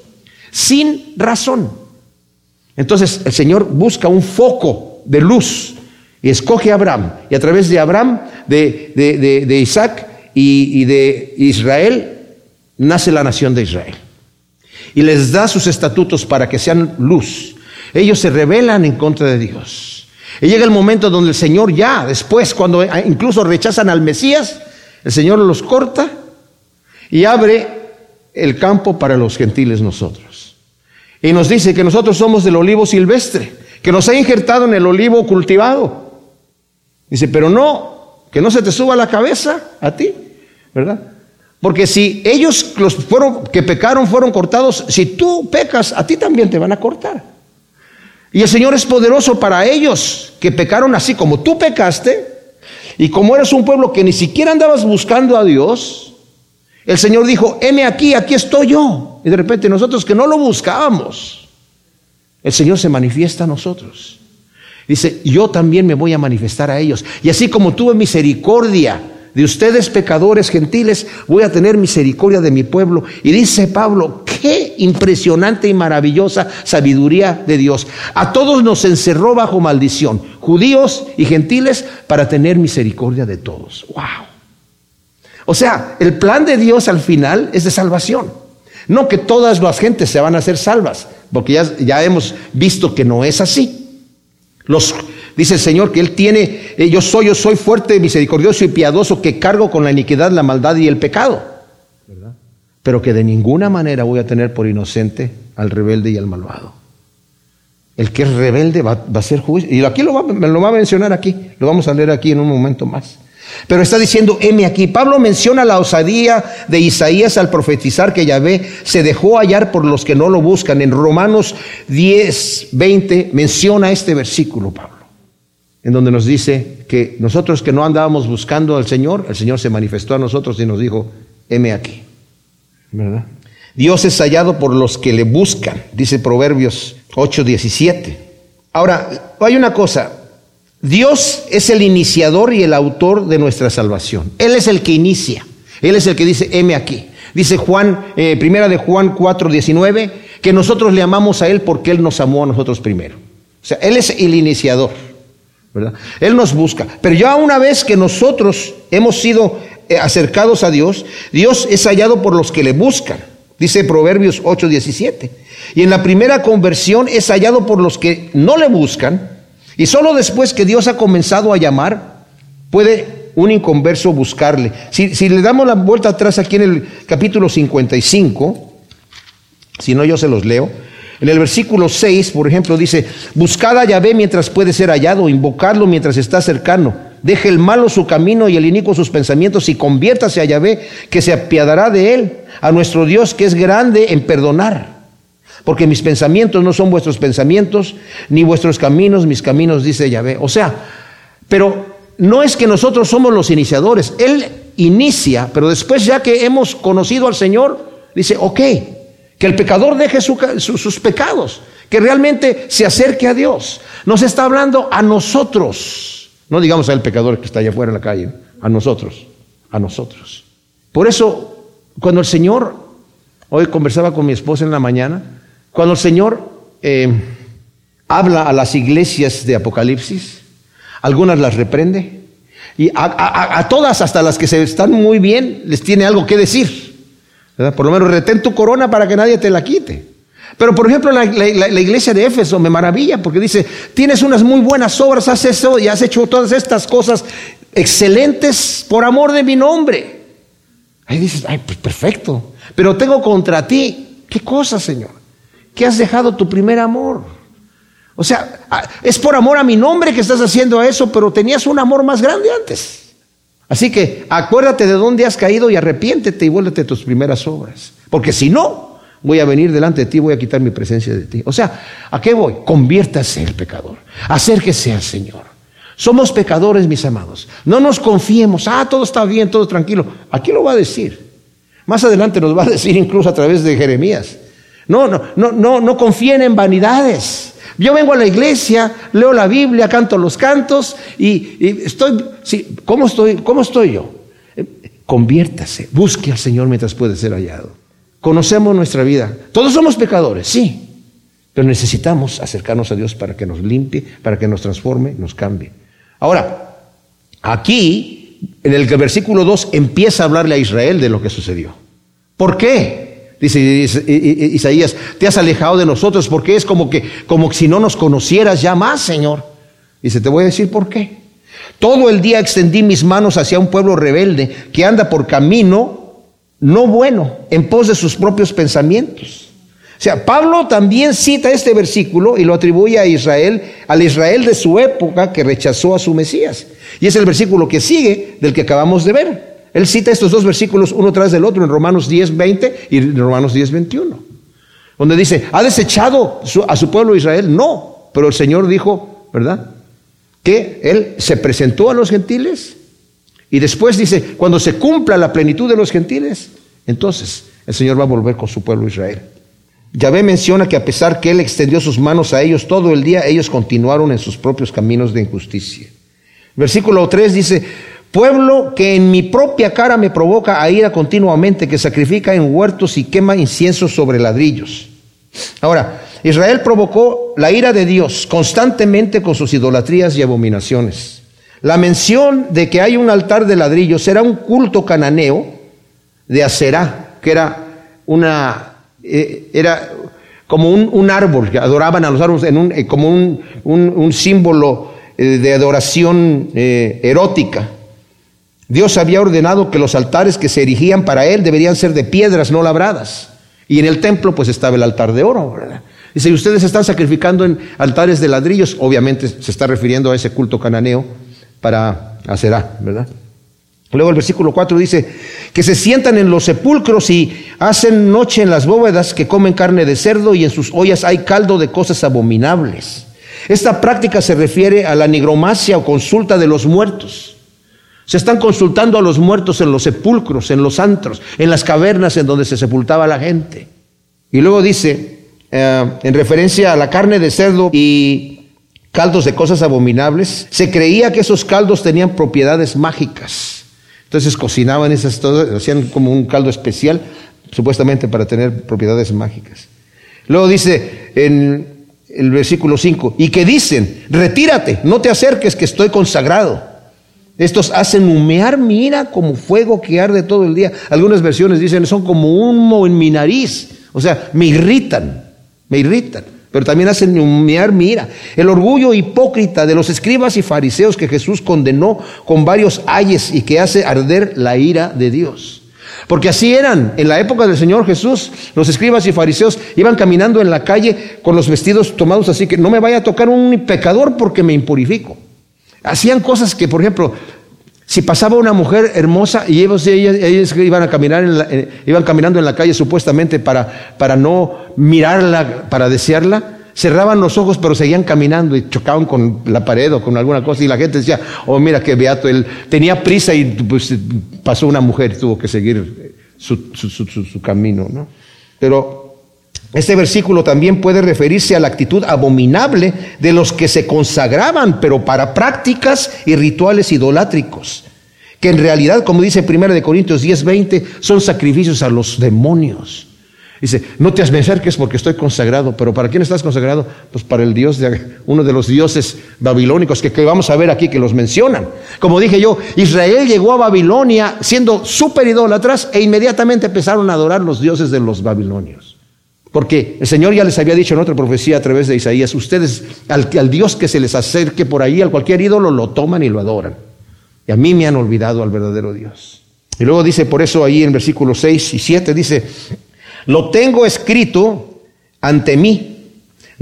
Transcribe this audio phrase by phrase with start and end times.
[0.51, 1.71] sin razón.
[2.77, 5.73] Entonces el Señor busca un foco de luz
[6.21, 7.11] y escoge a Abraham.
[7.31, 12.19] Y a través de Abraham, de, Isaac y de Israel,
[12.77, 13.95] nace la nación de Israel
[14.95, 17.55] y les da sus estatutos para que sean luz.
[17.93, 20.07] Ellos se rebelan en contra de Dios.
[20.41, 24.59] Y llega el momento donde el Señor ya, después, cuando incluso rechazan al Mesías,
[25.03, 26.09] el Señor los corta
[27.09, 27.67] y abre
[28.33, 30.55] el campo para los gentiles nosotros.
[31.21, 34.85] Y nos dice que nosotros somos del olivo silvestre, que nos ha injertado en el
[34.85, 36.11] olivo cultivado.
[37.09, 40.13] Dice, pero no, que no se te suba la cabeza a ti,
[40.73, 41.12] ¿verdad?
[41.63, 46.49] Porque si ellos los fueron, que pecaron fueron cortados, si tú pecas, a ti también
[46.49, 47.23] te van a cortar.
[48.33, 52.27] Y el Señor es poderoso para ellos que pecaron así como tú pecaste.
[52.97, 56.15] Y como eres un pueblo que ni siquiera andabas buscando a Dios,
[56.85, 59.21] el Señor dijo, heme aquí, aquí estoy yo.
[59.23, 61.47] Y de repente nosotros que no lo buscábamos,
[62.43, 64.19] el Señor se manifiesta a nosotros.
[64.85, 67.05] Dice, yo también me voy a manifestar a ellos.
[67.23, 72.63] Y así como tuve misericordia de ustedes pecadores gentiles, voy a tener misericordia de mi
[72.63, 73.03] pueblo.
[73.23, 77.87] Y dice Pablo, qué impresionante y maravillosa sabiduría de Dios.
[78.13, 83.85] A todos nos encerró bajo maldición, judíos y gentiles, para tener misericordia de todos.
[83.95, 84.27] ¡Wow!
[85.45, 88.31] O sea, el plan de Dios al final es de salvación.
[88.87, 92.93] No que todas las gentes se van a hacer salvas, porque ya, ya hemos visto
[92.93, 94.01] que no es así.
[94.65, 94.93] Los
[95.35, 99.21] Dice el Señor que Él tiene, eh, yo soy, yo soy fuerte, misericordioso y piadoso,
[99.21, 101.41] que cargo con la iniquidad, la maldad y el pecado.
[102.83, 106.73] Pero que de ninguna manera voy a tener por inocente al rebelde y al malvado.
[107.95, 109.73] El que es rebelde va, a ser juicio.
[109.73, 112.39] Y aquí lo va, lo va a mencionar aquí, lo vamos a leer aquí en
[112.39, 113.19] un momento más.
[113.67, 114.87] Pero está diciendo, heme aquí.
[114.87, 120.05] Pablo menciona la osadía de Isaías al profetizar que Yahvé se dejó hallar por los
[120.05, 120.81] que no lo buscan.
[120.81, 121.55] En Romanos
[121.87, 124.92] 10, 20 menciona este versículo, Pablo
[125.83, 129.69] en donde nos dice que nosotros que no andábamos buscando al Señor, el Señor se
[129.69, 131.11] manifestó a nosotros y nos dijo,
[131.49, 132.03] heme aquí.
[132.91, 133.25] ¿Verdad?
[133.75, 138.19] Dios es hallado por los que le buscan, dice Proverbios 8, 17.
[138.71, 140.11] Ahora, hay una cosa,
[140.81, 144.31] Dios es el iniciador y el autor de nuestra salvación.
[144.37, 145.45] Él es el que inicia,
[145.81, 147.07] Él es el que dice, heme aquí.
[147.33, 151.91] Dice Juan, eh, primera de Juan 4, 19, que nosotros le amamos a Él porque
[151.91, 153.15] Él nos amó a nosotros primero.
[153.15, 154.91] O sea, Él es el iniciador.
[156.19, 156.85] Él nos busca.
[157.01, 159.59] Pero ya una vez que nosotros hemos sido
[159.89, 163.17] eh, acercados a Dios, Dios es hallado por los que le buscan.
[163.57, 165.29] Dice Proverbios 8:17.
[165.75, 169.29] Y en la primera conversión es hallado por los que no le buscan,
[169.75, 172.25] Y solo después que Dios ha comenzado a llamar,
[172.69, 174.71] puede un inconverso buscarle.
[174.91, 178.73] Si, si le damos la vuelta atrás aquí en el capítulo 55,
[179.79, 180.69] si no yo se los leo,
[181.23, 185.87] en el versículo 6, por ejemplo, dice, buscad a Yahvé mientras puede ser hallado, invocadlo
[185.87, 186.93] mientras está cercano.
[187.21, 191.21] Deje el malo su camino y el inicuo sus pensamientos y conviértase a Yahvé, que
[191.21, 194.97] se apiadará de él, a nuestro Dios que es grande en perdonar.
[195.63, 197.95] Porque mis pensamientos no son vuestros pensamientos,
[198.27, 200.35] ni vuestros caminos, mis caminos, dice Yahvé.
[200.41, 200.75] O sea,
[201.47, 201.85] pero
[202.17, 204.13] no es que nosotros somos los iniciadores.
[204.19, 208.59] Él inicia, pero después ya que hemos conocido al Señor, dice, ok,
[209.43, 213.81] que el pecador deje sus pecados, que realmente se acerque a Dios.
[214.05, 217.99] Nos está hablando a nosotros, no digamos al pecador que está allá afuera en la
[217.99, 218.29] calle,
[218.61, 219.27] a nosotros,
[219.69, 220.45] a nosotros.
[220.93, 221.57] Por eso,
[221.99, 222.73] cuando el Señor,
[223.49, 225.21] hoy conversaba con mi esposa en la mañana,
[225.73, 226.39] cuando el Señor
[226.81, 227.11] eh,
[228.07, 230.39] habla a las iglesias de Apocalipsis,
[231.01, 232.21] algunas las reprende
[232.77, 236.92] y a, todas, hasta las que se están muy bien, les tiene algo que decir.
[237.55, 240.13] Por lo menos retén tu corona para que nadie te la quite.
[240.57, 244.99] Pero por ejemplo la, iglesia de Éfeso me maravilla porque dice, tienes unas muy buenas
[245.01, 247.25] obras, has eso y has hecho todas estas cosas
[247.73, 250.21] excelentes por amor de mi nombre.
[251.05, 255.23] Ahí dices, ay, pues perfecto, pero tengo contra ti, ¿qué cosa, Señor?
[255.75, 257.23] que has dejado tu primer amor.
[258.15, 258.59] O sea,
[259.01, 262.21] es por amor a mi nombre que estás haciendo eso, pero tenías un amor más
[262.21, 263.02] grande antes.
[263.73, 267.91] Así que acuérdate de dónde has caído y arrepiéntete y vuélvete a tus primeras obras.
[268.11, 271.25] Porque si no, voy a venir delante de ti, voy a quitar mi presencia de
[271.25, 271.41] ti.
[271.43, 271.81] O sea,
[272.11, 272.57] ¿a qué voy?
[272.63, 273.97] Conviértase el pecador.
[274.29, 275.41] Acérquese al Señor.
[275.95, 277.47] Somos pecadores, mis amados.
[277.65, 278.67] No nos confiemos.
[278.67, 280.05] Ah, todo está bien, todo tranquilo.
[280.29, 281.31] Aquí lo va a decir.
[281.87, 284.37] Más adelante nos va a decir incluso a través de Jeremías.
[284.87, 287.55] No, no, no, no, no confíen en vanidades.
[287.77, 292.23] Yo vengo a la iglesia, leo la Biblia, canto los cantos y, estoy,
[292.85, 294.11] ¿cómo estoy, cómo estoy yo?
[294.55, 294.65] Eh,
[295.05, 297.71] conviértase, busque al Señor mientras puede ser hallado.
[298.19, 299.35] Conocemos nuestra vida.
[299.51, 300.89] Todos somos pecadores, sí,
[301.53, 305.71] pero necesitamos acercarnos a Dios para que nos limpie, para que nos transforme, nos cambie.
[306.19, 306.77] Ahora,
[307.41, 311.73] aquí, en el versículo 2, empieza a hablarle a Israel de lo que sucedió.
[312.37, 313.12] ¿Por qué?
[313.43, 317.97] Dice Isaías, te has alejado de nosotros porque es como que como si no nos
[317.97, 319.43] conocieras ya más, Señor.
[320.01, 321.17] Dice, te voy a decir por qué.
[321.77, 326.21] Todo el día extendí mis manos hacia un pueblo rebelde que anda por camino
[326.61, 329.49] no bueno, en pos de sus propios pensamientos.
[329.99, 334.55] O sea, Pablo también cita este versículo y lo atribuye a Israel, al Israel de
[334.55, 336.65] su época que rechazó a su Mesías.
[337.01, 339.52] Y es el versículo que sigue del que acabamos de ver.
[339.73, 343.53] Él cita estos dos versículos uno tras del otro en Romanos 10, 20 y Romanos
[343.53, 344.19] 10, 21.
[344.97, 347.53] Donde dice, ¿ha desechado a su pueblo Israel?
[347.55, 349.71] No, pero el Señor dijo, ¿verdad?
[350.43, 352.75] Que Él se presentó a los gentiles
[353.53, 356.49] y después dice, cuando se cumpla la plenitud de los gentiles,
[356.87, 359.21] entonces el Señor va a volver con su pueblo Israel.
[359.93, 363.27] Yahvé menciona que a pesar que Él extendió sus manos a ellos todo el día,
[363.27, 365.87] ellos continuaron en sus propios caminos de injusticia.
[366.55, 367.63] Versículo 3 dice,
[368.13, 372.95] Pueblo que en mi propia cara me provoca a ira continuamente, que sacrifica en huertos
[372.99, 374.87] y quema incienso sobre ladrillos.
[375.61, 381.23] Ahora, Israel provocó la ira de Dios constantemente con sus idolatrías y abominaciones.
[381.61, 385.47] La mención de que hay un altar de ladrillos era un culto cananeo
[386.27, 387.65] de Aserá, que era
[388.05, 389.89] una eh, era
[390.45, 395.39] como un, árbol, que adoraban a los árboles en un, eh, como un, símbolo eh,
[395.39, 397.69] de adoración erótica.
[398.67, 402.51] Dios había ordenado que los altares que se erigían para él deberían ser de piedras
[402.51, 403.29] no labradas.
[403.67, 405.55] Y en el templo pues estaba el altar de oro,
[406.13, 410.29] Dice, y ustedes están sacrificando en altares de ladrillos, obviamente se está refiriendo a ese
[410.29, 411.03] culto cananeo
[411.59, 413.07] para Aserá, ¿verdad?
[413.91, 415.07] Luego el versículo 4 dice,
[415.51, 419.85] que se sientan en los sepulcros y hacen noche en las bóvedas, que comen carne
[419.85, 423.05] de cerdo y en sus ollas hay caldo de cosas abominables.
[423.47, 427.32] Esta práctica se refiere a la nigromancia o consulta de los muertos.
[428.05, 432.17] Se están consultando a los muertos en los sepulcros, en los antros, en las cavernas
[432.17, 433.67] en donde se sepultaba la gente.
[434.31, 435.19] Y luego dice,
[435.51, 438.47] eh, en referencia a la carne de cerdo y
[438.91, 443.63] caldos de cosas abominables, se creía que esos caldos tenían propiedades mágicas.
[444.05, 447.01] Entonces cocinaban esas, todas, hacían como un caldo especial,
[447.51, 449.67] supuestamente para tener propiedades mágicas.
[450.27, 455.89] Luego dice en el versículo 5, y que dicen, retírate, no te acerques, que estoy
[455.89, 456.72] consagrado.
[457.37, 460.71] Estos hacen humear mi ira como fuego que arde todo el día.
[460.89, 463.69] Algunas versiones dicen son como humo en mi nariz.
[463.91, 465.23] O sea, me irritan,
[465.69, 466.23] me irritan.
[466.51, 468.07] pero también hacen humear mira.
[468.35, 473.41] El orgullo hipócrita de los escribas y fariseos que Jesús condenó con varios ayes y
[473.41, 475.63] que hace arder la ira de Dios.
[476.07, 476.93] Porque así eran.
[476.97, 481.17] En la época del Señor Jesús, los escribas y fariseos iban caminando en la calle
[481.23, 484.53] con los vestidos tomados así que no me vaya a tocar un pecador porque me
[484.53, 485.17] impurifico.
[485.83, 487.13] Hacían cosas que, por ejemplo,
[487.85, 492.73] si pasaba una mujer hermosa y ellos, iban, a caminar iban caminando en la calle
[492.73, 499.05] supuestamente para, para no mirarla, para desearla, cerraban los ojos pero seguían caminando y chocaban
[499.05, 502.27] con la pared o con alguna cosa y la gente decía, oh mira qué beato,
[502.27, 503.93] él tenía prisa y pues
[504.43, 508.07] pasó una mujer y tuvo que seguir su, su camino, ¿no?
[508.59, 509.02] Pero
[509.73, 515.03] este versículo también puede referirse a la actitud abominable de los que se consagraban, pero
[515.03, 517.83] para prácticas y rituales idolátricos,
[518.39, 523.07] que en realidad, como dice 1 Corintios 10, 20, son sacrificios a los demonios.
[523.63, 526.85] Dice, no te acerques porque estoy consagrado, pero ¿para quién estás consagrado?
[527.13, 530.69] Pues para el Dios de uno de los dioses babilónicos que, que vamos a ver
[530.69, 531.69] aquí que los mencionan.
[531.97, 537.39] Como dije yo, Israel llegó a Babilonia siendo súper idólatras e inmediatamente empezaron a adorar
[537.39, 538.82] los dioses de los babilonios.
[539.53, 542.83] Porque el Señor ya les había dicho en otra profecía a través de Isaías, ustedes
[543.07, 546.41] al, Dios que se les acerque por ahí, al cualquier ídolo, lo toman y lo
[546.41, 546.75] adoran.
[547.47, 549.43] Y a mí me han olvidado al verdadero Dios.
[549.79, 552.43] Y luego dice, por eso ahí en versículos 6 y 7 dice,
[553.27, 554.81] lo tengo escrito
[555.21, 555.93] ante mí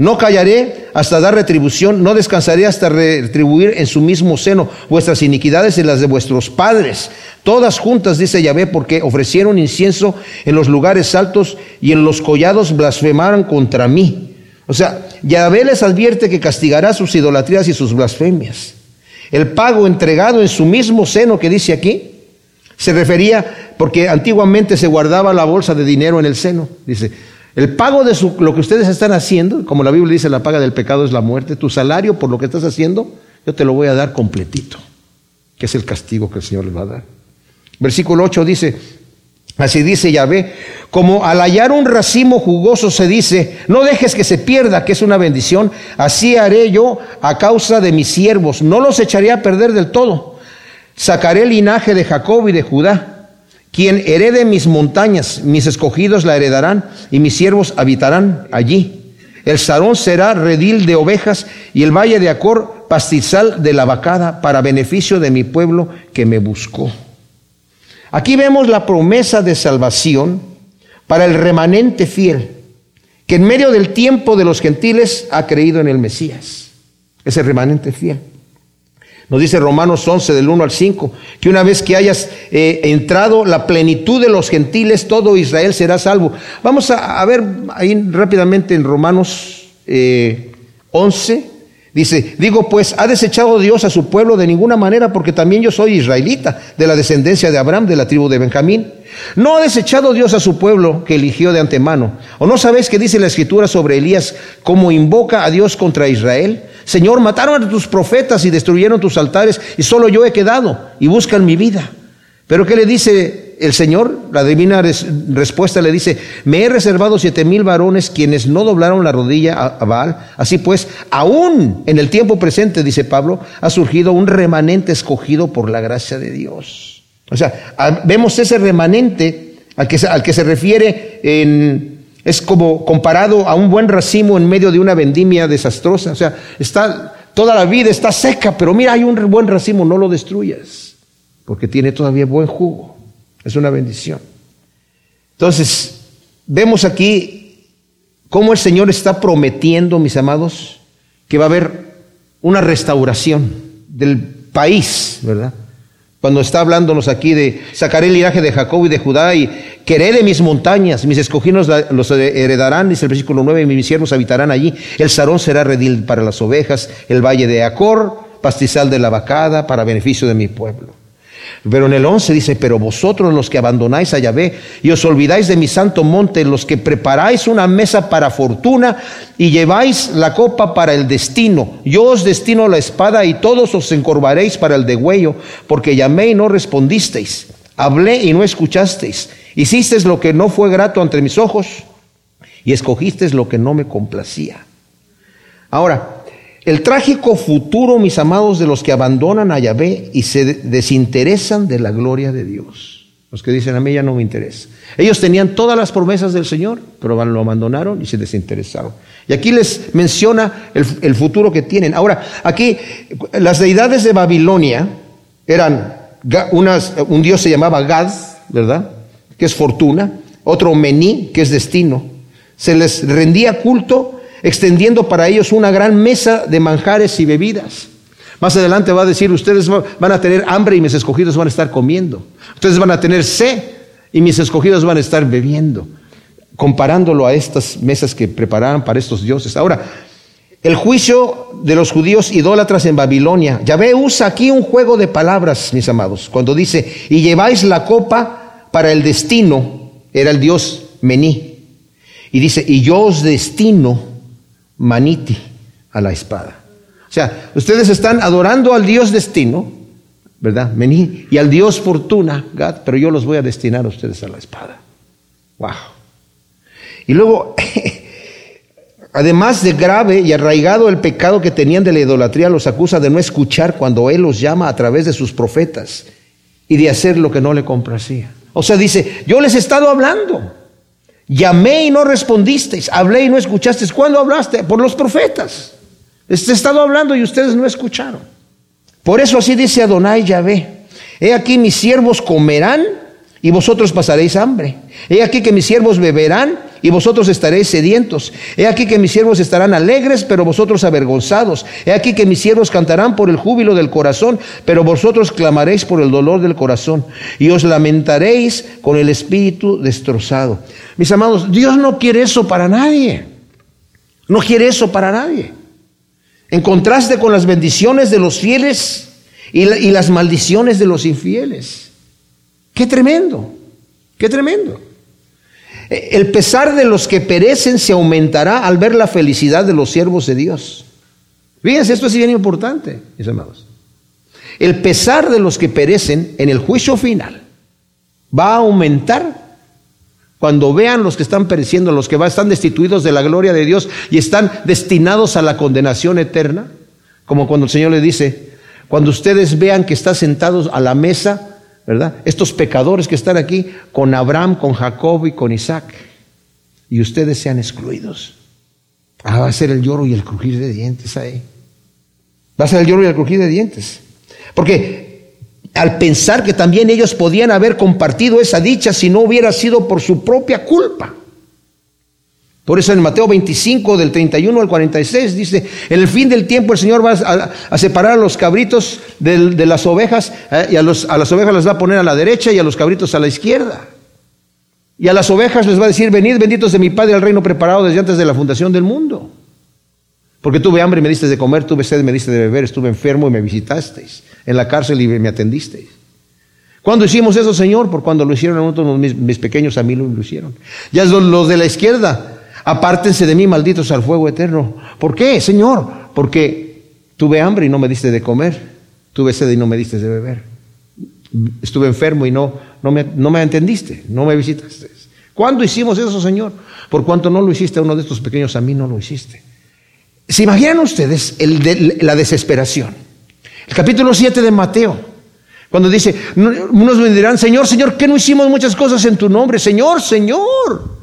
[0.02, 5.78] no callaré hasta dar retribución, no descansaré hasta retribuir en su mismo seno vuestras iniquidades
[5.78, 7.10] y las de vuestros padres.
[7.42, 10.14] Todas juntas, dice Yahvé, porque ofrecieron incienso
[10.44, 14.34] en los lugares altos y en los collados blasfemaron contra mí.
[14.66, 18.74] O sea, Yahvé les advierte que castigará sus idolatrías y sus blasfemias.
[19.30, 22.10] El pago entregado en su mismo seno que dice aquí,
[22.76, 26.68] se refería porque antiguamente se guardaba la bolsa de dinero en el seno.
[26.86, 27.10] Dice,
[27.54, 30.72] el pago de lo que ustedes están haciendo, como la Biblia dice, la paga del
[30.72, 33.12] pecado es la muerte, tu salario por lo que estás haciendo,
[33.44, 34.78] yo te lo voy a dar completito,
[35.58, 37.02] que es el castigo que el Señor les va a dar.
[37.78, 38.78] Versículo 8 dice,
[39.58, 40.54] así dice Yahvé,
[40.90, 45.02] como al hallar un racimo jugoso se dice, no dejes que se pierda, que es
[45.02, 49.72] una bendición, así haré yo a causa de mis siervos, no los echaré a perder
[49.72, 50.32] del todo.
[50.94, 53.11] Sacaré el linaje de Jacob y de Judá
[53.72, 59.14] quien herede mis montañas, mis escogidos la heredarán y mis siervos habitarán allí.
[59.44, 64.40] El Sarón será redil de ovejas y el valle de Acor pastizal de la vacada
[64.40, 66.92] para beneficio de mi pueblo que me buscó.
[68.12, 70.42] Aquí vemos la promesa de salvación
[71.06, 72.50] para el remanente fiel,
[73.26, 76.68] que en medio del tiempo de los gentiles ha creído en el Mesías.
[77.24, 78.18] Ese remanente fiel.
[79.32, 81.10] Nos dice Romanos 11 del 1 al 5,
[81.40, 85.98] que una vez que hayas eh, entrado la plenitud de los gentiles, todo Israel será
[85.98, 86.32] salvo.
[86.62, 87.42] Vamos a, ver
[87.74, 89.70] ahí rápidamente en Romanos
[90.90, 91.51] 11.
[91.94, 95.12] Dice, digo pues, ¿ha desechado Dios a su pueblo de ninguna manera?
[95.12, 98.90] Porque también yo soy israelita, de la descendencia de Abraham, de la tribu de Benjamín.
[99.36, 102.12] ¿No ha desechado Dios a su pueblo que eligió de antemano?
[102.38, 106.62] ¿O no sabéis qué dice la escritura sobre Elías, cómo invoca a Dios contra Israel?
[106.84, 111.08] Señor, mataron a tus profetas y destruyeron tus altares y solo yo he quedado y
[111.08, 111.90] buscan mi vida.
[112.46, 114.18] Pero ¿qué le dice el Señor?
[114.32, 119.12] La divina respuesta le dice, me he reservado siete mil varones quienes no doblaron la
[119.12, 120.16] rodilla a Baal.
[120.36, 125.70] Así pues, aún en el tiempo presente, dice Pablo, ha surgido un remanente escogido por
[125.70, 127.02] la gracia de Dios.
[127.30, 131.20] O sea, vemos ese remanente al que, al que se refiere
[132.24, 136.12] es como comparado a un buen racimo en medio de una vendimia desastrosa.
[136.12, 139.98] O sea, está, toda la vida está seca, pero mira, hay un buen racimo, no
[139.98, 140.94] lo destruyas,
[141.44, 142.91] porque tiene todavía buen jugo.
[143.44, 144.20] Es una bendición.
[145.32, 146.00] Entonces,
[146.46, 147.66] vemos aquí
[148.28, 150.80] cómo el Señor está prometiendo, mis amados,
[151.28, 151.92] que va a haber
[152.40, 153.52] una restauración
[153.88, 155.52] del país, ¿verdad?
[156.20, 159.50] Cuando está hablándonos aquí de sacaré el linaje de Jacob y de Judá y
[159.84, 164.12] queré de mis montañas, mis escogidos los heredarán, dice el versículo 9, y mis siervos
[164.12, 164.72] habitarán allí.
[164.98, 169.66] El sarón será redil para las ovejas, el valle de Acor, pastizal de la vacada,
[169.66, 171.01] para beneficio de mi pueblo.
[171.68, 175.46] Pero en el 11 dice, pero vosotros los que abandonáis a Yahvé y os olvidáis
[175.48, 178.96] de mi santo monte, los que preparáis una mesa para fortuna
[179.38, 183.92] y lleváis la copa para el destino, yo os destino la espada y todos os
[183.92, 185.36] encorvaréis para el degüello,
[185.66, 191.00] porque llamé y no respondisteis, hablé y no escuchasteis, hicisteis lo que no fue grato
[191.00, 191.84] ante mis ojos
[192.64, 194.64] y escogisteis lo que no me complacía.
[195.70, 196.21] Ahora,
[196.64, 201.80] el trágico futuro, mis amados, de los que abandonan a Yahvé y se desinteresan de
[201.80, 203.06] la gloria de Dios.
[203.32, 204.68] Los que dicen a mí ya no me interesa.
[204.98, 208.92] Ellos tenían todas las promesas del Señor, pero lo abandonaron y se desinteresaron.
[209.26, 211.94] Y aquí les menciona el, futuro que tienen.
[211.94, 212.76] Ahora, aquí
[213.32, 214.86] las deidades de Babilonia
[215.46, 215.96] eran
[216.50, 218.12] un dios se llamaba Gad,
[218.50, 218.90] ¿verdad?
[219.36, 220.20] Que es fortuna.
[220.44, 222.04] Otro Mení, que es destino.
[222.56, 227.88] Se les rendía culto, extendiendo para ellos una gran mesa de manjares y bebidas.
[228.40, 231.50] Más adelante va a decir, ustedes van a tener hambre y mis escogidos van a
[231.50, 232.26] estar comiendo.
[232.54, 233.62] Ustedes van a tener sed
[234.12, 235.86] y mis escogidos van a estar bebiendo.
[236.56, 239.56] Comparándolo a estas mesas que preparaban para estos dioses.
[239.56, 239.80] Ahora,
[240.62, 243.60] el juicio de los judíos idólatras en Babilonia.
[243.64, 248.68] Yahvé usa aquí un juego de palabras, mis amados, cuando dice, y lleváis la copa
[248.70, 251.58] para el destino, era el dios Mení.
[252.30, 254.11] Y dice, y yo os destino
[254.78, 255.36] maniti
[255.92, 256.58] a la espada.
[257.08, 259.70] O sea, ustedes están adorando al Dios destino,
[260.40, 260.72] ¿verdad?
[260.72, 264.28] Mení, y al Dios fortuna, Gad, pero yo los voy a destinar a ustedes a
[264.28, 264.80] la espada.
[265.58, 265.70] Wow.
[267.06, 267.54] Y luego,
[269.12, 273.10] además de grave y arraigado el pecado que tenían de la idolatría, los acusa de
[273.10, 276.06] no escuchar cuando Él los llama a través de sus profetas
[276.66, 278.32] y de hacer lo que no le complacía.
[278.54, 280.61] O sea, dice, yo les he estado hablando.
[281.34, 283.92] Llamé y no respondisteis, hablé y no escuchasteis.
[283.92, 284.64] ¿Cuándo hablaste?
[284.64, 285.72] Por los profetas.
[286.28, 288.20] He estado hablando y ustedes no escucharon.
[289.02, 290.82] Por eso así dice Adonai Yahvé.
[291.20, 292.84] He aquí mis siervos comerán
[293.40, 294.76] y vosotros pasaréis hambre.
[295.08, 298.32] He aquí que mis siervos beberán y vosotros estaréis sedientos.
[298.56, 301.64] He aquí que mis siervos estarán alegres, pero vosotros avergonzados.
[301.86, 306.02] He aquí que mis siervos cantarán por el júbilo del corazón, pero vosotros clamaréis por
[306.02, 307.04] el dolor del corazón.
[307.38, 310.58] Y os lamentaréis con el espíritu destrozado.
[310.96, 313.24] Mis amados, Dios no quiere eso para nadie.
[314.28, 315.62] No quiere eso para nadie
[316.52, 319.08] en contraste con las bendiciones de los fieles
[319.54, 321.92] y, las maldiciones de los infieles.
[322.74, 323.54] Qué tremendo,
[324.18, 324.78] qué tremendo.
[325.90, 329.90] E, el pesar de los que perecen se aumentará al ver la felicidad de los
[329.90, 330.84] siervos de Dios.
[331.62, 333.66] Fíjense, esto es bien importante, mis amados.
[334.58, 337.42] El pesar de los que perecen en el juicio final
[338.36, 339.42] va a aumentar
[340.38, 343.88] cuando vean los que están pereciendo, los que están destituidos de la gloria de Dios
[344.10, 346.66] y están destinados a la condenación eterna,
[347.26, 348.50] como cuando el Señor le dice,
[348.88, 351.51] cuando ustedes vean que están sentados a la mesa,
[351.86, 352.16] ¿verdad?
[352.24, 355.94] Estos pecadores que están aquí con Abraham, con Jacob y con Isaac,
[356.88, 358.34] y ustedes sean excluidos.
[359.24, 361.42] Ah, va a ser el lloro y el crujir de dientes ahí.
[362.60, 364.00] Va a ser el lloro y el crujir de dientes.
[364.54, 365.36] Porque
[365.74, 370.00] al pensar que también ellos podían haber compartido esa dicha si no hubiera sido por
[370.00, 371.14] su propia culpa.
[372.64, 376.72] Por eso en Mateo 25, del 31 al 46, dice, en el fin del tiempo
[376.72, 381.32] el Señor va a, separar a los cabritos de, las ovejas, eh, y a, las
[381.32, 383.88] ovejas las va a poner a la derecha y a los cabritos a la izquierda.
[384.96, 387.42] Y a las ovejas les va a decir, venid benditos de mi Padre al reino
[387.42, 389.28] preparado desde antes de la fundación del mundo.
[390.40, 392.62] Porque tuve hambre y me diste de comer, tuve sed y me diste de beber,
[392.62, 395.88] estuve enfermo y me visitasteis en la cárcel y me atendisteis.
[396.82, 397.90] ¿Cuándo hicimos eso, Señor?
[397.90, 400.54] Por cuando lo hicieron a otros mis, pequeños a mí lo, hicieron.
[400.90, 402.31] Ya los de la izquierda,
[402.64, 404.74] apártense de mí, malditos al fuego eterno.
[404.98, 405.86] ¿Por qué, Señor?
[406.14, 406.82] Porque
[407.16, 408.60] tuve hambre y no me diste de comer,
[409.12, 410.42] tuve sed y no me diste de beber.
[411.62, 414.90] Estuve enfermo y no, no, me, no me entendiste, no me visitaste.
[415.34, 416.52] ¿Cuándo hicimos eso, Señor?
[416.90, 419.42] Por cuanto no lo hiciste a uno de estos pequeños, a mí no lo hiciste.
[420.28, 421.36] ¿Se imaginan ustedes
[422.00, 422.94] la desesperación?
[423.66, 424.98] El capítulo 7 de Mateo,
[425.70, 429.58] cuando dice, unos me Señor, Señor, ¿qué no hicimos muchas cosas en tu nombre?
[429.58, 431.01] Señor, Señor.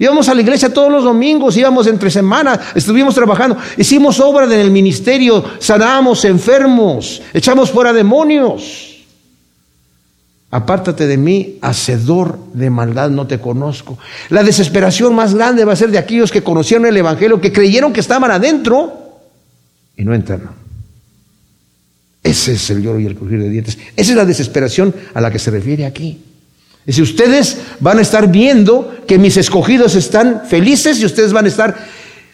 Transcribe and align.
Íbamos 0.00 0.30
a 0.30 0.34
la 0.34 0.40
iglesia 0.40 0.72
todos 0.72 0.90
los 0.90 1.04
domingos, 1.04 1.58
íbamos 1.58 1.86
entre 1.86 2.10
semanas, 2.10 2.58
estuvimos 2.74 3.14
trabajando, 3.14 3.58
hicimos 3.76 4.18
obra 4.18 4.46
en 4.46 4.52
el 4.52 4.70
ministerio, 4.70 5.44
sanamos 5.58 6.24
enfermos, 6.24 7.20
echamos 7.34 7.70
fuera 7.70 7.92
demonios. 7.92 9.04
Apártate 10.50 11.06
de 11.06 11.18
mí, 11.18 11.58
hacedor 11.60 12.38
de 12.54 12.70
maldad, 12.70 13.10
no 13.10 13.26
te 13.26 13.40
conozco. 13.40 13.98
La 14.30 14.42
desesperación 14.42 15.14
más 15.14 15.34
grande 15.34 15.66
va 15.66 15.74
a 15.74 15.76
ser 15.76 15.90
de 15.90 15.98
aquellos 15.98 16.32
que 16.32 16.42
conocieron 16.42 16.86
el 16.86 16.96
Evangelio, 16.96 17.38
que 17.38 17.52
creyeron 17.52 17.92
que 17.92 18.00
estaban 18.00 18.30
adentro 18.30 19.20
y 19.98 20.04
no 20.06 20.14
entraron. 20.14 20.54
Ese 22.22 22.54
es 22.54 22.70
el 22.70 22.80
lloro 22.80 22.98
y 22.98 23.04
el 23.04 23.16
crujir 23.16 23.42
de 23.42 23.50
dientes. 23.50 23.76
Esa 23.94 24.12
es 24.12 24.16
la 24.16 24.24
desesperación 24.24 24.94
a 25.12 25.20
la 25.20 25.30
que 25.30 25.38
se 25.38 25.50
refiere 25.50 25.84
aquí. 25.84 26.29
Y 26.86 26.92
si 26.92 27.02
ustedes 27.02 27.58
van 27.78 27.98
a 27.98 28.02
estar 28.02 28.30
viendo 28.30 29.02
que 29.06 29.18
mis 29.18 29.36
escogidos 29.36 29.94
están 29.94 30.42
felices 30.48 31.00
y 31.00 31.06
ustedes 31.06 31.32
van 31.32 31.44
a 31.44 31.48
estar 31.48 31.76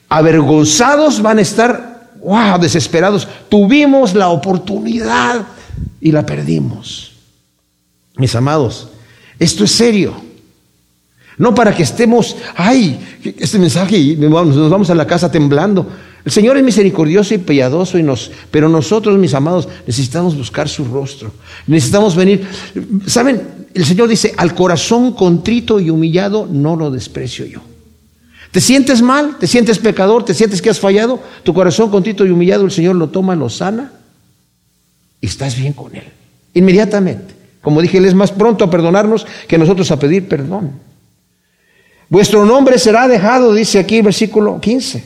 avergonzados, 0.09 1.21
van 1.21 1.39
a 1.39 1.43
estar, 1.43 2.11
wow, 2.21 2.59
desesperados. 2.61 3.27
Tuvimos 3.49 4.15
la 4.15 4.29
oportunidad 4.29 5.47
y 6.01 6.13
la 6.13 6.25
perdimos. 6.25 7.13
Mis 8.17 8.35
amados, 8.35 8.89
esto 9.39 9.65
es 9.65 9.73
serio. 9.73 10.15
No 11.39 11.55
para 11.55 11.75
que 11.75 11.83
estemos, 11.83 12.37
ay, 12.55 12.99
este 13.39 13.59
mensaje 13.59 13.99
y 13.99 14.17
nos 14.17 14.71
vamos 14.71 14.89
a 14.89 14.95
la 14.95 15.07
casa 15.07 15.31
temblando. 15.31 15.87
El 16.25 16.33
Señor 16.33 16.57
es 16.57 16.65
misericordioso 16.65 17.35
y 17.35 17.39
piadoso, 17.39 17.99
y 17.99 18.03
nos, 18.03 18.33
pero 18.51 18.69
nosotros, 18.69 19.17
mis 19.19 19.35
amados, 19.35 19.69
necesitamos 19.87 20.37
buscar 20.37 20.69
su 20.69 20.85
rostro. 20.85 21.31
Necesitamos 21.67 22.17
venir. 22.17 22.45
¿Saben? 23.07 23.66
El 23.77 23.85
Señor 23.85 24.09
dice, 24.09 24.33
al 24.39 24.55
corazón 24.55 25.13
contrito 25.13 25.79
y 25.81 25.91
humillado 25.91 26.49
no 26.51 26.77
lo 26.77 26.91
desprecio 26.91 27.45
yo. 27.45 27.61
¿Te 28.51 28.63
sientes 28.63 29.03
mal? 29.03 29.37
¿Te 29.39 29.47
sientes 29.47 29.79
pecador? 29.79 30.25
¿Te 30.25 30.33
sientes 30.33 30.63
que 30.63 30.71
has 30.71 30.81
fallado? 30.81 31.21
Tu 31.43 31.53
corazón 31.53 31.91
contrito 31.91 32.25
y 32.25 32.31
humillado, 32.31 32.65
el 32.65 32.71
Señor 32.71 32.97
lo 32.97 33.11
toma, 33.11 33.37
lo 33.37 33.51
sana 33.51 33.93
y 35.21 35.27
estás 35.27 35.59
bien 35.59 35.75
con 35.75 35.95
Él. 35.95 36.05
Inmediatamente. 36.55 37.35
Como 37.61 37.83
dije, 37.83 37.99
Él 37.99 38.07
es 38.07 38.15
más 38.15 38.33
pronto 38.33 38.65
a 38.65 38.71
perdonarnos 38.71 39.27
que 39.47 39.59
nosotros 39.59 39.91
a 39.91 39.99
pedir 39.99 40.27
perdón. 40.27 40.73
Vuestro 42.09 42.47
nombre 42.47 42.79
será 42.79 43.07
dejado, 43.07 43.53
dice 43.53 43.79
aquí 43.79 44.01
versículo 44.01 44.59
15, 44.59 45.05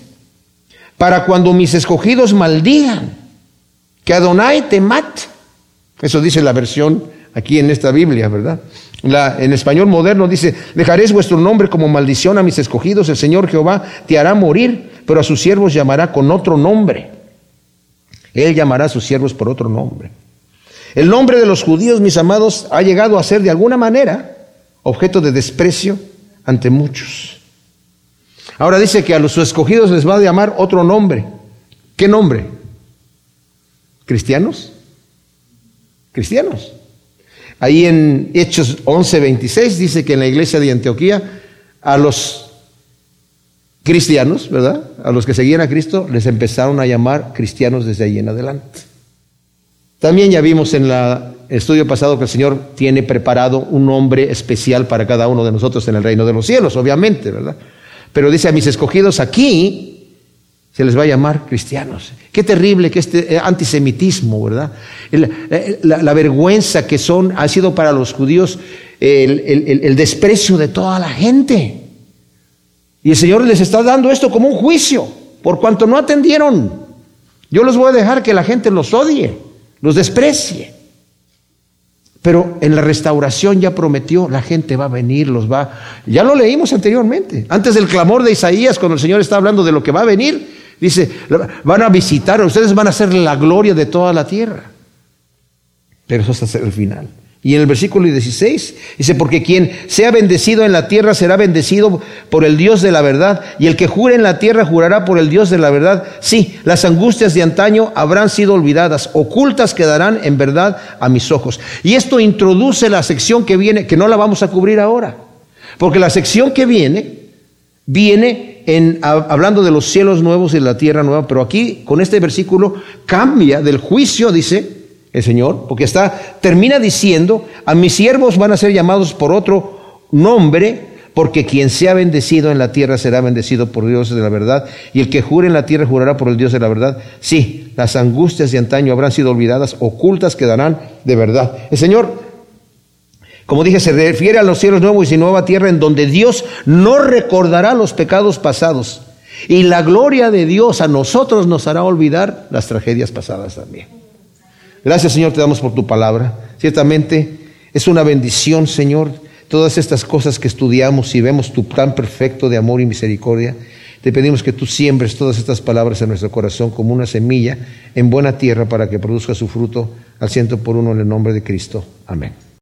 para 0.97 1.27
cuando 1.27 1.53
mis 1.53 1.75
escogidos 1.75 2.33
maldigan, 2.33 3.17
que 4.05 4.15
Adonai 4.15 4.69
te 4.69 4.81
mate. 4.81 5.23
Eso 6.01 6.21
dice 6.21 6.41
la 6.41 6.53
versión 6.53 7.19
aquí 7.35 7.59
en 7.59 7.71
esta 7.71 7.91
Biblia, 7.91 8.29
¿verdad? 8.29 8.61
En 9.03 9.53
español 9.53 9.87
moderno 9.87 10.29
dice, 10.29 10.55
dejaréis 10.75 11.13
vuestro 11.13 11.39
nombre 11.39 11.69
como 11.69 11.89
maldición 11.89 12.37
a 12.39 12.43
mis 12.43 12.59
escogidos, 12.59 13.09
el 13.09 13.17
Señor 13.17 13.49
Jehová 13.49 13.83
te 14.07 14.19
hará 14.19 14.35
morir, 14.35 14.91
pero 15.07 15.21
a 15.21 15.25
sus 15.25 15.41
siervos 15.41 15.73
llamará 15.73 16.13
con 16.13 16.31
otro 16.31 16.57
nombre. 16.57 17.11
Él 18.35 18.55
llamará 18.55 18.85
a 18.85 18.89
sus 18.89 19.05
siervos 19.05 19.35
por 19.35 19.49
otro 19.49 19.69
nombre. 19.69 20.11
El 20.95 21.09
nombre 21.09 21.41
de 21.41 21.47
los 21.47 21.63
judíos, 21.63 22.01
mis 22.01 22.17
amados, 22.17 22.67
ha 22.71 22.83
llegado 22.83 23.19
a 23.19 23.23
ser 23.23 23.43
de 23.43 23.51
alguna 23.51 23.77
manera 23.77 24.37
objeto 24.83 25.21
de 25.21 25.33
desprecio 25.33 25.99
ante 26.45 26.69
muchos. 26.69 27.41
Ahora 28.59 28.79
dice 28.79 29.05
que 29.05 29.15
a 29.15 29.19
los 29.19 29.39
escogidos 29.39 29.91
les 29.91 30.07
va 30.07 30.17
a 30.17 30.21
llamar 30.21 30.55
otro 30.59 30.85
nombre. 30.85 31.25
¿Qué 31.97 32.09
nombre? 32.09 32.47
¿Cristianos? 34.05 34.73
Cristianos. 36.13 36.73
Ahí 37.61 37.85
en 37.85 38.31
Hechos 38.33 38.79
11, 38.85 39.21
26 39.21 39.79
dice 39.79 40.05
que 40.05 40.15
en 40.15 40.21
la 40.21 40.27
iglesia 40.27 40.59
de 40.59 40.71
Antioquía 40.71 41.43
a 41.83 41.99
los 41.99 42.51
cristianos, 43.83 44.51
¿verdad? 44.51 44.83
A 45.05 45.13
los 45.13 45.27
que 45.27 45.35
seguían 45.35 45.61
a 45.61 45.69
Cristo 45.69 46.09
les 46.11 46.25
empezaron 46.25 46.81
a 46.81 46.87
llamar 46.87 47.33
cristianos 47.35 47.85
desde 47.85 48.05
ahí 48.05 48.19
en 48.19 48.31
adelante. 48.31 48.81
También 49.99 50.31
ya 50.31 50.41
vimos 50.41 50.73
en 50.73 50.91
el 50.91 51.19
estudio 51.51 51.87
pasado 51.87 52.17
que 52.17 52.25
el 52.25 52.31
Señor 52.31 52.73
tiene 52.75 53.03
preparado 53.03 53.59
un 53.59 53.85
nombre 53.85 54.31
especial 54.31 54.87
para 54.87 55.07
cada 55.07 55.29
uno 55.29 55.45
de 55.45 55.53
nosotros 55.53 55.87
en 55.89 55.97
el 55.97 56.03
reino 56.03 56.25
de 56.25 56.33
los 56.33 56.47
cielos, 56.47 56.77
obviamente, 56.77 57.31
¿verdad? 57.31 57.57
Pero 58.15 58.31
dice 58.31 58.49
a 58.49 58.53
mis 58.53 58.67
escogidos 58.67 59.21
aquí 59.21 60.00
se 60.73 60.85
les 60.85 60.97
va 60.97 61.03
a 61.03 61.07
llamar 61.07 61.47
cristianos. 61.47 62.13
Qué 62.33 62.43
terrible 62.43 62.91
que 62.91 62.99
este 63.01 63.35
eh, 63.35 63.41
antisemitismo, 63.43 64.45
¿verdad? 64.45 64.73
Eh, 65.11 65.81
la, 65.83 66.15
vergüenza 66.15 66.87
que 66.87 66.99
son, 66.99 67.33
ha 67.37 67.49
sido 67.49 67.75
para 67.75 67.93
los 67.93 68.13
judíos 68.13 68.59
el 69.01 69.97
desprecio 69.97 70.59
de 70.59 70.69
toda 70.69 70.99
la 70.99 71.09
gente. 71.09 71.81
Y 73.03 73.11
el 73.11 73.17
Señor 73.17 73.45
les 73.45 73.61
está 73.61 73.83
dando 73.83 74.11
esto 74.11 74.31
como 74.31 74.49
un 74.49 74.57
juicio, 74.57 75.09
por 75.43 75.59
cuanto 75.59 75.87
no 75.87 75.97
atendieron. 75.97 76.71
Yo 77.51 77.65
los 77.65 77.77
voy 77.77 77.89
a 77.89 77.97
dejar 77.97 78.23
que 78.23 78.35
la 78.35 78.45
gente 78.45 78.71
los 78.71 78.93
odie 78.93 79.51
los 79.81 79.95
desprecie. 79.95 80.75
Pero 82.23 82.59
en 82.61 82.77
la 82.77 82.83
restauración 82.83 83.61
ya 83.61 83.75
prometió, 83.75 84.29
la 84.29 84.43
gente 84.43 84.77
va 84.77 84.85
a 84.85 84.89
venir, 84.89 85.29
los 85.29 85.51
va. 85.51 86.03
Ya 86.05 86.23
lo 86.23 86.35
leímos 86.35 86.73
anteriormente. 86.73 87.47
Antes 87.49 87.75
del 87.75 87.87
clamor 87.87 88.23
de 88.23 88.33
Isaías, 88.33 88.79
cuando 88.79 88.95
el 88.95 89.01
Señor 89.01 89.23
está 89.23 89.37
hablando 89.37 89.65
de 89.65 89.73
lo 89.73 89.83
que 89.83 89.91
va 89.91 90.03
a 90.03 90.05
venir, 90.05 90.60
dice, 90.81 91.11
van 91.65 91.83
a 91.83 91.89
visitar, 91.89 92.41
ustedes 92.43 92.75
van 92.75 92.89
a 92.89 92.93
ser 92.93 93.13
la 93.15 93.37
gloria 93.37 93.75
de 93.75 93.87
toda 93.87 94.13
la 94.13 94.27
tierra. 94.27 94.65
Pero 96.07 96.23
eso 96.23 96.33
es 96.33 96.43
hasta 96.43 96.59
el 96.59 96.73
final. 96.73 97.09
Y 97.43 97.55
en 97.55 97.63
el 97.63 97.67
versículo 97.67 98.05
16 98.07 98.75
dice, 98.99 99.15
porque 99.15 99.43
quien 99.43 99.71
sea 99.87 100.11
bendecido 100.11 100.63
en 100.65 100.73
la 100.73 100.89
tierra 100.89 101.15
será 101.15 101.39
bendecido 101.39 102.03
por 102.29 102.45
el 102.45 102.59
Dios 102.59 102.83
de 102.83 102.93
la 102.93 103.01
verdad, 103.01 103.41
y 103.59 103.67
el 103.67 103.77
que 103.77 103.87
jure 103.87 104.15
en 104.15 104.23
la 104.23 104.39
tierra 104.39 104.67
jurará 104.67 105.07
por 105.07 105.19
el 105.19 105.31
Dios 105.31 105.49
de 105.49 105.57
la 105.57 105.71
verdad. 105.71 106.05
Sí, 106.21 106.59
las 106.65 106.85
angustias 106.85 107.33
de 107.33 107.43
antaño 107.43 107.93
habrán 107.95 108.29
sido 108.29 108.53
olvidadas, 108.53 109.09
ocultas 109.15 109.73
quedarán 109.73 110.21
en 110.23 110.37
verdad 110.37 110.77
a 111.01 111.09
mis 111.09 111.33
ojos. 111.33 111.61
Y 111.83 111.95
esto 111.95 112.21
introduce 112.21 112.91
la 112.91 113.03
sección 113.03 113.47
que 113.47 113.57
viene, 113.57 113.87
que 113.87 113.97
no 113.97 114.07
la 114.07 114.17
vamos 114.17 114.43
a 114.43 114.49
cubrir 114.49 114.79
ahora, 114.79 115.17
porque 115.79 115.99
la 115.99 116.11
sección 116.11 116.53
que 116.53 116.67
viene, 116.67 117.21
viene 117.87 118.60
hablando 119.03 119.63
de 119.63 119.71
los 119.71 119.87
cielos 119.87 120.23
nuevos 120.23 120.55
y 120.55 120.61
la 120.61 120.77
tierra 120.77 121.03
nueva, 121.03 121.27
pero 121.27 121.41
aquí 121.41 121.83
con 121.85 122.01
este 122.01 122.21
versículo 122.21 122.75
cambia 123.07 123.61
del 123.63 123.79
juicio, 123.79 124.33
dice, 124.33 124.81
el 125.13 125.23
Señor, 125.23 125.67
porque 125.69 125.85
está, 125.85 126.39
termina 126.41 126.79
diciendo, 126.79 127.47
a 127.65 127.75
mis 127.75 127.95
siervos 127.95 128.39
van 128.39 128.53
a 128.53 128.57
ser 128.57 128.73
llamados 128.73 129.13
por 129.15 129.33
otro 129.33 130.03
nombre, 130.13 130.89
porque 131.15 131.45
quien 131.45 131.71
sea 131.71 131.95
bendecido 131.95 132.53
en 132.53 132.59
la 132.59 132.71
tierra 132.71 132.97
será 132.97 133.21
bendecido 133.21 133.73
por 133.73 133.87
Dios 133.87 134.11
de 134.11 134.21
la 134.21 134.29
verdad, 134.29 134.67
y 134.93 135.01
el 135.01 135.11
que 135.11 135.23
jure 135.23 135.49
en 135.49 135.53
la 135.53 135.67
tierra 135.67 135.87
jurará 135.87 136.17
por 136.17 136.29
el 136.29 136.37
Dios 136.37 136.53
de 136.53 136.61
la 136.61 136.69
verdad. 136.69 136.99
Sí, 137.21 137.73
las 137.77 137.97
angustias 137.97 138.53
de 138.53 138.59
antaño 138.59 138.93
habrán 138.93 139.11
sido 139.11 139.33
olvidadas, 139.33 139.77
ocultas 139.81 140.37
quedarán 140.37 140.79
de 141.05 141.17
verdad. 141.17 141.57
El 141.71 141.79
Señor, 141.79 142.30
como 143.51 143.65
dije, 143.65 143.81
se 143.81 143.91
refiere 143.91 144.39
a 144.39 144.45
los 144.45 144.61
cielos 144.61 144.81
nuevos 144.81 145.11
y 145.11 145.17
nueva 145.17 145.45
tierra 145.45 145.69
en 145.69 145.81
donde 145.81 146.07
Dios 146.07 146.45
no 146.67 147.01
recordará 147.01 147.75
los 147.75 147.93
pecados 147.93 148.39
pasados. 148.39 149.03
Y 149.49 149.65
la 149.65 149.83
gloria 149.83 150.31
de 150.31 150.47
Dios 150.47 150.81
a 150.81 150.87
nosotros 150.87 151.49
nos 151.49 151.67
hará 151.67 151.83
olvidar 151.83 152.47
las 152.53 152.69
tragedias 152.69 153.11
pasadas 153.11 153.57
también. 153.57 153.89
Gracias 154.85 155.15
Señor, 155.15 155.33
te 155.33 155.41
damos 155.41 155.59
por 155.59 155.75
tu 155.75 155.85
palabra. 155.85 156.33
Ciertamente 156.59 157.41
es 157.73 157.89
una 157.89 158.05
bendición, 158.05 158.69
Señor, 158.69 159.11
todas 159.49 159.79
estas 159.79 160.05
cosas 160.05 160.39
que 160.39 160.47
estudiamos 160.47 161.13
y 161.17 161.21
vemos 161.21 161.53
tu 161.53 161.67
plan 161.67 161.97
perfecto 161.97 162.49
de 162.49 162.57
amor 162.57 162.81
y 162.81 162.87
misericordia. 162.87 163.57
Te 164.01 164.13
pedimos 164.13 164.45
que 164.45 164.53
tú 164.53 164.65
siembres 164.65 165.17
todas 165.17 165.39
estas 165.39 165.61
palabras 165.61 166.01
en 166.03 166.11
nuestro 166.11 166.31
corazón 166.31 166.71
como 166.71 166.95
una 166.95 167.05
semilla 167.05 167.59
en 167.97 168.11
buena 168.11 168.39
tierra 168.39 168.69
para 168.69 168.89
que 168.89 169.01
produzca 169.01 169.35
su 169.35 169.49
fruto 169.49 169.91
al 170.21 170.31
ciento 170.31 170.59
por 170.59 170.77
uno 170.77 170.93
en 170.93 171.01
el 171.01 171.09
nombre 171.09 171.33
de 171.33 171.43
Cristo. 171.43 171.85
Amén. 172.07 172.50